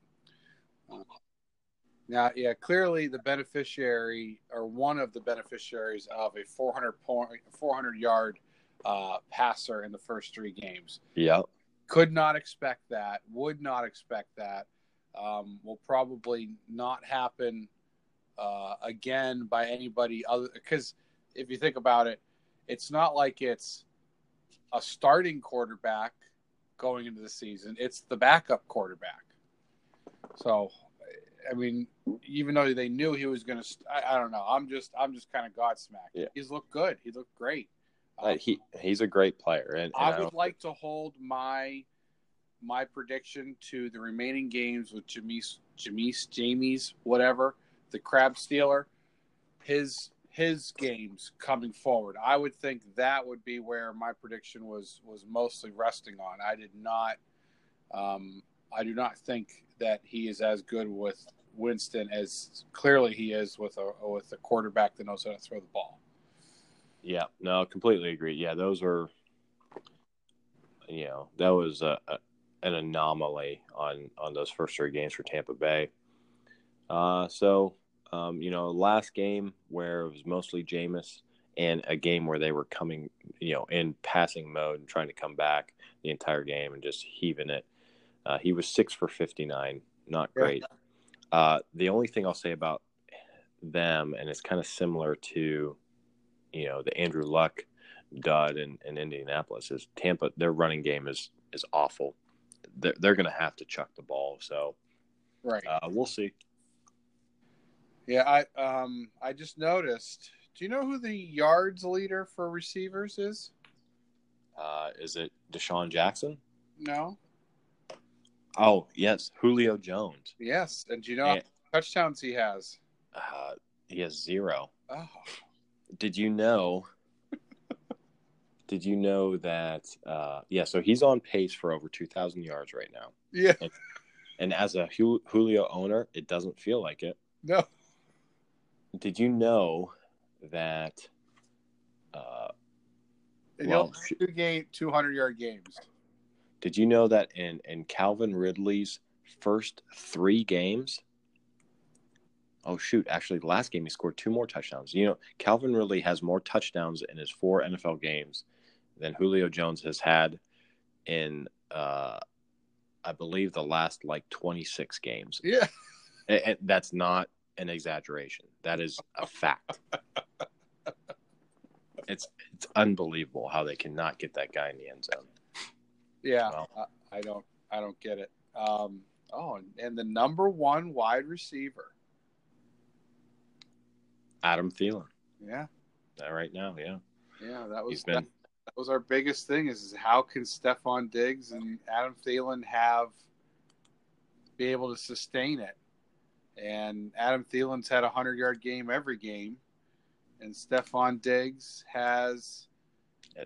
Now, 2.08 2.30
yeah, 2.34 2.54
clearly 2.54 3.06
the 3.06 3.18
beneficiary 3.18 4.40
or 4.50 4.66
one 4.66 4.98
of 4.98 5.12
the 5.12 5.20
beneficiaries 5.20 6.08
of 6.16 6.36
a 6.36 6.44
400 6.44 6.92
point, 7.02 7.30
400 7.58 7.96
yard 7.96 8.38
uh, 8.84 9.18
passer 9.30 9.84
in 9.84 9.92
the 9.92 9.98
first 9.98 10.34
three 10.34 10.52
games. 10.52 11.00
Yeah, 11.14 11.42
could 11.86 12.12
not 12.12 12.34
expect 12.36 12.88
that. 12.90 13.20
Would 13.32 13.60
not 13.60 13.84
expect 13.84 14.28
that. 14.36 14.66
Um, 15.18 15.58
will 15.64 15.80
probably 15.86 16.50
not 16.68 17.04
happen 17.04 17.68
uh, 18.38 18.74
again 18.82 19.46
by 19.50 19.66
anybody 19.66 20.24
other. 20.26 20.48
Because 20.52 20.94
if 21.34 21.50
you 21.50 21.58
think 21.58 21.76
about 21.76 22.06
it, 22.06 22.20
it's 22.68 22.90
not 22.90 23.14
like 23.14 23.42
it's 23.42 23.84
a 24.72 24.80
starting 24.80 25.40
quarterback 25.40 26.12
going 26.78 27.06
into 27.06 27.20
the 27.20 27.28
season. 27.28 27.76
It's 27.78 28.02
the 28.08 28.16
backup 28.16 28.66
quarterback. 28.68 29.24
So 30.36 30.70
I 31.50 31.54
mean, 31.54 31.86
even 32.26 32.54
though 32.54 32.72
they 32.74 32.88
knew 32.88 33.14
he 33.14 33.26
was 33.26 33.44
going 33.44 33.62
to, 33.62 33.76
I, 33.92 34.14
I, 34.14 34.18
don't 34.18 34.30
know. 34.30 34.44
I'm 34.46 34.68
just, 34.68 34.90
I'm 34.98 35.12
just 35.12 35.30
kind 35.32 35.46
of 35.46 35.54
godsmacked. 35.54 36.14
Yeah. 36.14 36.26
He's 36.34 36.50
looked 36.50 36.70
good. 36.70 36.98
He 37.04 37.10
looked 37.10 37.34
great. 37.34 37.68
Uh, 38.20 38.36
he 38.36 38.58
he's 38.80 39.00
a 39.00 39.06
great 39.06 39.38
player, 39.38 39.74
and, 39.76 39.92
and 39.96 40.14
I 40.14 40.18
would 40.18 40.32
like 40.32 40.58
to 40.60 40.72
hold 40.72 41.14
my 41.20 41.84
my 42.60 42.84
prediction 42.84 43.54
to 43.70 43.90
the 43.90 44.00
remaining 44.00 44.48
games 44.48 44.92
with 44.92 45.06
Jameis, 45.06 45.58
Jameis, 45.78 46.28
Jamie's, 46.28 46.94
whatever, 47.04 47.54
the 47.92 47.98
crab 48.00 48.36
stealer, 48.36 48.88
his 49.62 50.10
his 50.30 50.72
games 50.78 51.32
coming 51.38 51.72
forward. 51.72 52.16
I 52.24 52.36
would 52.36 52.54
think 52.54 52.82
that 52.96 53.26
would 53.26 53.44
be 53.44 53.60
where 53.60 53.92
my 53.92 54.12
prediction 54.12 54.66
was 54.66 55.00
was 55.04 55.24
mostly 55.28 55.70
resting 55.70 56.16
on. 56.18 56.38
I 56.44 56.56
did 56.56 56.70
not, 56.74 57.16
um, 57.92 58.42
I 58.76 58.82
do 58.82 58.94
not 58.94 59.16
think 59.16 59.64
that 59.78 60.00
he 60.02 60.28
is 60.28 60.40
as 60.40 60.62
good 60.62 60.88
with 60.88 61.24
Winston 61.58 62.08
as 62.12 62.64
clearly 62.72 63.14
he 63.14 63.32
is 63.32 63.58
with 63.58 63.76
a 63.78 64.06
with 64.06 64.32
a 64.32 64.36
quarterback 64.38 64.96
that 64.96 65.06
knows 65.06 65.24
how 65.24 65.32
to 65.32 65.38
throw 65.38 65.60
the 65.60 65.66
ball. 65.72 66.00
Yeah, 67.02 67.24
no, 67.40 67.64
completely 67.64 68.10
agree. 68.10 68.34
Yeah, 68.34 68.54
those 68.54 68.82
are, 68.82 69.08
you 70.88 71.04
know, 71.04 71.28
that 71.38 71.50
was 71.50 71.82
a, 71.82 71.98
a, 72.08 72.18
an 72.62 72.74
anomaly 72.74 73.60
on 73.74 74.10
on 74.18 74.34
those 74.34 74.50
first 74.50 74.76
three 74.76 74.90
games 74.90 75.12
for 75.12 75.22
Tampa 75.22 75.54
Bay. 75.54 75.90
Uh, 76.90 77.28
so, 77.28 77.74
um, 78.12 78.40
you 78.40 78.50
know, 78.50 78.70
last 78.70 79.14
game 79.14 79.52
where 79.68 80.02
it 80.02 80.10
was 80.10 80.26
mostly 80.26 80.64
Jameis 80.64 81.20
and 81.56 81.84
a 81.86 81.96
game 81.96 82.26
where 82.26 82.38
they 82.38 82.52
were 82.52 82.64
coming, 82.64 83.10
you 83.40 83.54
know, 83.54 83.66
in 83.70 83.94
passing 84.02 84.50
mode 84.52 84.78
and 84.78 84.88
trying 84.88 85.08
to 85.08 85.12
come 85.12 85.34
back 85.34 85.74
the 86.02 86.10
entire 86.10 86.44
game 86.44 86.72
and 86.72 86.82
just 86.82 87.04
heaving 87.04 87.50
it. 87.50 87.66
Uh, 88.24 88.38
he 88.38 88.52
was 88.52 88.66
six 88.66 88.92
for 88.92 89.08
59, 89.08 89.80
not 90.06 90.32
great. 90.34 90.62
Yeah. 90.62 90.77
Uh, 91.32 91.60
the 91.74 91.88
only 91.88 92.06
thing 92.06 92.26
I'll 92.26 92.34
say 92.34 92.52
about 92.52 92.82
them, 93.62 94.14
and 94.18 94.28
it's 94.28 94.40
kind 94.40 94.58
of 94.58 94.66
similar 94.66 95.14
to, 95.16 95.76
you 96.52 96.66
know, 96.66 96.82
the 96.82 96.96
Andrew 96.96 97.24
Luck 97.24 97.64
dud 98.20 98.56
in, 98.56 98.78
in 98.86 98.96
Indianapolis, 98.96 99.70
is 99.70 99.88
Tampa. 99.96 100.30
Their 100.36 100.52
running 100.52 100.82
game 100.82 101.08
is 101.08 101.30
is 101.52 101.64
awful. 101.72 102.14
They're, 102.78 102.94
they're 102.98 103.14
going 103.14 103.26
to 103.26 103.32
have 103.38 103.56
to 103.56 103.64
chuck 103.64 103.90
the 103.96 104.02
ball. 104.02 104.38
So, 104.40 104.74
right, 105.42 105.64
uh, 105.66 105.88
we'll 105.90 106.06
see. 106.06 106.32
Yeah, 108.06 108.24
I 108.26 108.60
um 108.60 109.10
I 109.20 109.32
just 109.32 109.58
noticed. 109.58 110.30
Do 110.56 110.64
you 110.64 110.70
know 110.70 110.84
who 110.84 110.98
the 110.98 111.14
yards 111.14 111.84
leader 111.84 112.26
for 112.34 112.50
receivers 112.50 113.18
is? 113.18 113.52
Uh, 114.58 114.88
is 114.98 115.14
it 115.14 115.30
DeSean 115.52 115.88
Jackson? 115.88 116.36
No. 116.80 117.16
Oh 118.58 118.88
yes, 118.94 119.30
Julio 119.40 119.76
Jones. 119.76 120.34
Yes, 120.38 120.84
and 120.90 121.02
do 121.02 121.12
you 121.12 121.16
know 121.16 121.26
and, 121.26 121.42
how 121.72 121.78
touchdowns 121.78 122.20
he 122.20 122.32
has? 122.32 122.78
Uh, 123.14 123.52
he 123.86 124.00
has 124.00 124.20
zero. 124.20 124.70
Oh. 124.90 125.08
Did 125.98 126.16
you 126.16 126.28
know? 126.28 126.86
did 128.66 128.84
you 128.84 128.96
know 128.96 129.36
that? 129.38 129.86
Uh, 130.04 130.40
yeah, 130.48 130.64
so 130.64 130.82
he's 130.82 131.02
on 131.02 131.20
pace 131.20 131.54
for 131.54 131.72
over 131.72 131.88
two 131.88 132.06
thousand 132.06 132.42
yards 132.42 132.74
right 132.74 132.90
now. 132.92 133.12
Yeah. 133.32 133.54
And, 133.60 133.70
and 134.40 134.54
as 134.54 134.74
a 134.74 134.88
Julio 134.88 135.68
owner, 135.70 136.08
it 136.12 136.26
doesn't 136.26 136.58
feel 136.58 136.82
like 136.82 137.02
it. 137.02 137.16
No. 137.44 137.64
Did 138.98 139.18
you 139.18 139.28
know 139.28 139.92
that? 140.50 140.98
Uh, 142.12 142.48
and 143.58 143.68
well, 143.68 143.92
two 144.06 144.26
game, 144.28 144.66
two 144.72 144.90
hundred 144.90 145.14
yard 145.14 145.38
games. 145.38 145.78
Did 146.60 146.76
you 146.76 146.86
know 146.86 147.08
that 147.08 147.30
in 147.34 147.60
in 147.64 147.84
Calvin 147.84 148.34
Ridley's 148.34 149.00
first 149.40 149.82
three 149.94 150.44
games? 150.44 151.00
Oh 152.64 152.76
shoot! 152.76 153.06
Actually, 153.08 153.38
the 153.38 153.46
last 153.46 153.70
game 153.70 153.84
he 153.84 153.90
scored 153.90 154.16
two 154.16 154.30
more 154.30 154.46
touchdowns. 154.46 154.92
You 154.92 155.06
know, 155.06 155.18
Calvin 155.38 155.74
Ridley 155.74 156.00
has 156.00 156.22
more 156.22 156.40
touchdowns 156.40 157.02
in 157.08 157.16
his 157.16 157.30
four 157.30 157.62
NFL 157.62 158.02
games 158.02 158.44
than 158.98 159.14
Julio 159.14 159.48
Jones 159.48 159.82
has 159.82 160.00
had 160.00 160.38
in, 161.06 161.46
uh, 161.70 162.18
I 163.04 163.12
believe, 163.12 163.52
the 163.52 163.62
last 163.62 164.04
like 164.04 164.28
twenty 164.28 164.64
six 164.64 164.98
games. 164.98 165.40
Yeah, 165.44 165.68
and, 166.28 166.42
and 166.44 166.58
that's 166.62 166.92
not 166.92 167.28
an 167.56 167.68
exaggeration. 167.68 168.46
That 168.64 168.80
is 168.80 168.98
a 169.16 169.26
fact. 169.26 169.78
it's 172.08 172.26
it's 172.54 172.66
unbelievable 172.74 173.48
how 173.48 173.62
they 173.62 173.76
cannot 173.76 174.18
get 174.18 174.34
that 174.34 174.52
guy 174.52 174.70
in 174.70 174.78
the 174.78 174.88
end 174.88 175.04
zone. 175.04 175.26
Yeah, 176.22 176.50
well, 176.50 176.68
I, 177.12 177.18
I, 177.18 177.20
don't 177.20 177.44
I 177.70 177.80
don't 177.80 177.98
get 178.00 178.18
it. 178.18 178.30
Um, 178.56 179.00
oh, 179.32 179.56
and, 179.56 179.66
and 179.78 179.96
the 179.96 180.04
number 180.04 180.48
one 180.48 180.92
wide 180.92 181.26
receiver, 181.26 181.92
Adam 184.42 184.70
Thielen. 184.70 185.06
Yeah, 185.44 185.66
that 186.16 186.28
right 186.28 186.52
now, 186.52 186.74
yeah, 186.78 186.96
yeah, 187.42 187.66
that 187.70 187.84
was 187.84 188.02
been... 188.02 188.14
that, 188.14 188.24
that 188.66 188.76
was 188.76 188.88
our 188.88 189.00
biggest 189.00 189.46
thing 189.46 189.68
is, 189.68 189.82
is 189.82 189.94
how 189.94 190.22
can 190.22 190.42
Stefon 190.42 191.10
Diggs 191.10 191.52
and 191.52 191.78
Adam 191.88 192.14
Thielen 192.26 192.64
have 192.64 193.08
be 194.56 194.66
able 194.66 194.92
to 194.94 195.00
sustain 195.00 195.60
it? 195.60 195.76
And 196.60 197.12
Adam 197.16 197.46
Thielen's 197.52 197.88
had 197.88 198.02
a 198.02 198.08
hundred 198.08 198.36
yard 198.38 198.60
game 198.60 198.90
every 198.90 199.16
game, 199.16 199.56
and 200.40 200.52
Stefon 200.52 201.22
Diggs 201.22 201.84
has 201.92 202.66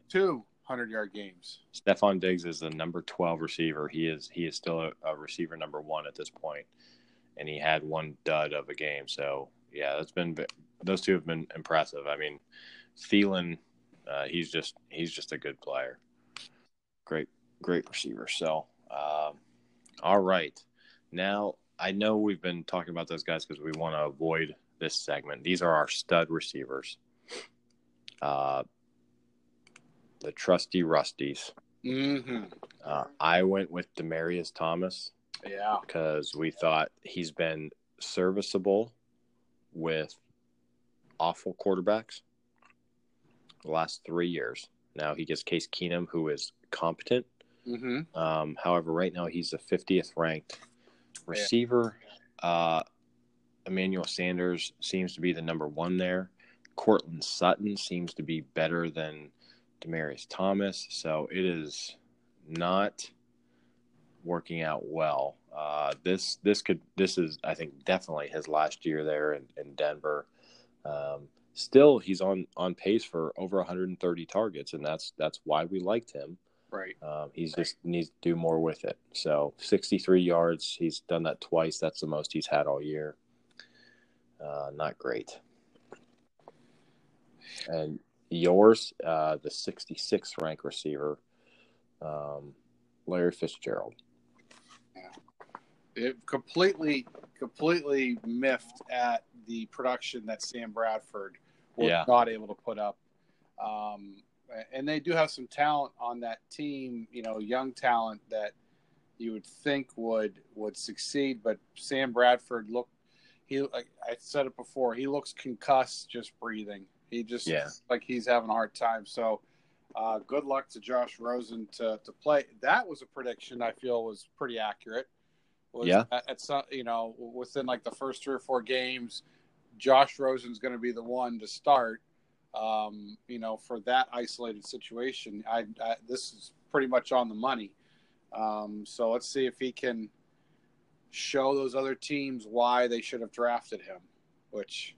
two 0.09 0.43
hundred 0.73 0.91
yard 0.91 1.13
games. 1.13 1.61
Stefon 1.75 2.19
Diggs 2.19 2.47
is 2.47 2.61
the 2.61 2.71
number 2.71 3.03
twelve 3.03 3.43
receiver. 3.43 3.89
He 3.89 4.07
is 4.07 4.31
he 4.33 4.47
is 4.47 4.57
still 4.57 4.81
a, 4.81 4.93
a, 5.05 5.15
receiver 5.15 5.55
number 5.55 5.83
one 5.83 6.07
at 6.07 6.15
this 6.15 6.31
point, 6.31 6.65
and 7.37 7.47
he 7.47 7.59
had 7.59 7.83
one 7.83 8.17
dud 8.25 8.55
of 8.55 8.71
a 8.71 8.75
game. 8.75 9.07
So 9.07 9.51
yeah, 9.71 9.97
that's 9.97 10.13
been 10.13 10.35
those 10.83 11.03
two 11.03 11.13
have 11.13 11.27
been 11.27 11.47
impressive. 11.55 12.07
I 12.09 12.17
mean, 12.17 12.39
Thielen, 12.99 13.59
uh, 14.11 14.25
he's 14.25 14.51
just 14.51 14.75
he's 14.89 15.13
just 15.13 15.33
a 15.33 15.39
good 15.39 15.61
player. 15.61 15.99
Great 17.05 17.29
great 17.61 17.87
receiver. 17.87 18.27
So 18.27 18.65
um, 18.91 19.35
all 20.03 20.21
right, 20.21 20.59
now 21.11 21.57
I 21.79 21.93
know 21.93 22.17
we've 22.17 22.41
been 22.41 22.65
talking 22.65 22.93
about 22.93 23.09
those 23.09 23.25
guys 23.25 23.45
because 23.45 23.63
we 23.63 23.73
want 23.79 23.95
to 23.95 24.05
avoid 24.05 24.55
this 24.79 24.95
segment. 24.95 25.45
These 25.45 25.61
are 25.61 25.75
our 25.75 25.89
stud 25.89 26.31
receivers. 26.31 26.97
Uh, 28.23 28.63
the 30.23 30.33
trusty 30.33 30.83
Rusties. 30.83 31.53
Mm-hmm. 31.85 32.45
Uh, 32.85 33.05
I 33.21 33.43
went 33.43 33.71
with 33.71 33.95
Demaryius 33.95 34.55
Thomas. 34.55 35.13
Yeah. 35.47 35.77
Because 35.81 36.35
we 36.37 36.51
thought 36.51 36.91
he's 37.03 37.33
been 37.33 37.71
serviceable 38.01 38.93
with 39.73 40.15
awful 41.19 41.57
quarterbacks 41.65 42.21
the 43.65 43.71
last 43.71 44.03
three 44.07 44.29
years. 44.29 44.69
Now 44.95 45.15
he 45.15 45.25
gets 45.25 45.43
Case 45.43 45.67
Keenum, 45.67 46.07
who 46.09 46.29
is 46.29 46.53
competent. 46.71 47.27
Mm-hmm. 47.67 48.17
Um, 48.19 48.57
however, 48.63 48.93
right 48.93 49.13
now 49.13 49.27
he's 49.27 49.51
the 49.51 49.59
50th 49.59 50.13
ranked 50.17 50.59
Receiver, 51.27 51.97
uh, 52.43 52.83
Emmanuel 53.67 54.05
Sanders 54.05 54.73
seems 54.81 55.15
to 55.15 55.21
be 55.21 55.33
the 55.33 55.43
number 55.43 55.69
one 55.69 55.97
there. 55.97 56.31
Courtland 56.77 57.23
Sutton 57.23 57.77
seems 57.77 58.15
to 58.15 58.23
be 58.23 58.41
better 58.41 58.91
than 58.91 59.31
Demaryius 59.83 60.27
Thomas, 60.29 60.87
so 60.91 61.29
it 61.31 61.45
is 61.45 61.97
not 62.49 63.09
working 64.25 64.63
out 64.63 64.83
well. 64.85 65.37
Uh, 65.55 65.93
this 66.03 66.37
this 66.43 66.63
could 66.63 66.81
this 66.97 67.19
is 67.19 67.39
I 67.45 67.55
think 67.55 67.85
definitely 67.85 68.29
his 68.29 68.49
last 68.49 68.87
year 68.87 69.05
there 69.05 69.35
in, 69.35 69.45
in 69.57 69.75
Denver. 69.75 70.27
Um, 70.85 71.29
still, 71.55 71.99
he's 71.99 72.21
on 72.21 72.47
on 72.57 72.75
pace 72.75 73.05
for 73.05 73.33
over 73.37 73.59
130 73.59 74.27
targets, 74.27 74.73
and 74.73 74.85
that's 74.85 75.13
that's 75.19 75.41
why 75.45 75.65
we 75.65 75.81
liked 75.81 76.13
him. 76.13 76.39
Right. 76.71 76.97
Um, 77.03 77.31
he's 77.35 77.53
just 77.53 77.77
needs 77.85 78.09
to 78.09 78.15
do 78.23 78.35
more 78.35 78.59
with 78.59 78.85
it. 78.85 78.99
So 79.13 79.53
63 79.59 80.23
yards. 80.23 80.75
He's 80.79 81.01
done 81.01 81.23
that 81.25 81.43
twice. 81.43 81.79
That's 81.79 82.01
the 82.01 82.07
most 82.07 82.33
he's 82.33 82.47
had 82.47 82.67
all 82.67 82.81
year. 82.81 83.17
Uh, 84.43 84.71
not 84.75 84.97
great. 84.97 85.39
And 87.69 87.99
yours, 88.37 88.93
uh, 89.05 89.37
the 89.43 89.51
66th 89.51 90.41
rank 90.41 90.65
receiver, 90.65 91.19
um, 92.01 92.55
Larry 93.07 93.33
Fitzgerald. 93.33 93.95
Yeah. 94.97 95.03
It 95.95 96.17
completely, 96.27 97.07
completely 97.39 98.19
miffed 98.25 98.83
at 98.91 99.25
the 99.47 99.67
production 99.67 100.27
that 100.27 100.43
Sam 100.43 100.71
Bradford 100.71 101.37
was 101.77 101.91
yeah. 101.91 102.05
not 102.09 102.29
able 102.29 102.47
to 102.49 102.55
put 102.55 102.79
up. 102.79 102.99
Um, 103.63 104.17
and 104.73 104.89
they 104.89 105.01
do 105.01 105.13
have 105.13 105.31
some 105.31 105.47
talent 105.47 105.93
on 106.01 106.21
that 106.21 106.39
team. 106.51 107.07
You 107.11 107.23
know, 107.23 107.39
young 107.39 107.73
talent 107.73 108.21
that 108.31 108.53
you 109.19 109.33
would 109.33 109.47
think 109.47 109.89
would 109.97 110.41
would 110.55 110.77
succeed. 110.77 111.41
But 111.43 111.59
Sam 111.75 112.13
Bradford 112.13 112.69
looked 112.71 112.93
he 113.47 113.61
like 113.61 113.87
I 114.03 114.17
said 114.19 114.47
it 114.47 114.57
before. 114.57 114.95
He 114.95 115.07
looks 115.07 115.33
concussed 115.33 116.11
just 116.11 116.33
breathing. 116.41 116.85
He 117.13 117.23
just 117.23 117.47
yeah. 117.47 117.69
like 117.89 118.03
he's 118.03 118.27
having 118.27 118.51
a 118.51 118.53
hard 118.53 118.75
time. 118.75 119.07
So. 119.07 119.41
Uh, 119.95 120.21
good 120.27 120.45
luck 120.45 120.71
to 120.71 120.81
Josh 120.81 121.21
Rosen 121.21 121.69
to, 121.73 122.01
to 122.03 122.13
play. 122.13 122.45
That 122.63 122.89
was 122.89 123.03
a 123.03 123.07
prediction 123.07 123.61
I 123.61 123.73
feel 123.73 124.07
was 124.07 124.27
pretty 124.39 124.59
accurate. 124.59 125.07
Was 125.75 125.87
yeah. 125.87 126.05
At, 126.11 126.31
at 126.31 126.41
some, 126.41 126.63
you 126.71 126.83
know, 126.83 127.15
within 127.19 127.67
like 127.67 127.85
the 127.85 127.91
first 127.91 128.25
three 128.25 128.33
or 128.33 128.39
four 128.39 128.63
games, 128.63 129.23
Josh 129.77 130.19
Rosen's 130.19 130.59
going 130.59 130.73
to 130.73 130.79
be 130.79 130.93
the 130.93 131.03
one 131.03 131.39
to 131.41 131.47
start 131.47 132.01
um, 132.55 133.17
you 133.29 133.39
know, 133.39 133.57
for 133.57 133.81
that 133.81 134.09
isolated 134.13 134.67
situation. 134.67 135.45
I, 135.51 135.65
I, 135.83 135.97
this 136.09 136.33
is 136.33 136.53
pretty 136.71 136.87
much 136.87 137.13
on 137.13 137.29
the 137.29 137.35
money. 137.35 137.73
Um, 138.37 138.85
so 138.87 139.11
let's 139.11 139.29
see 139.29 139.47
if 139.47 139.59
he 139.59 139.73
can 139.73 140.09
show 141.11 141.55
those 141.55 141.75
other 141.75 141.95
teams 141.95 142.47
why 142.49 142.89
they 142.89 143.01
should 143.01 143.21
have 143.21 143.33
drafted 143.33 143.81
him, 143.81 143.99
which 144.51 144.97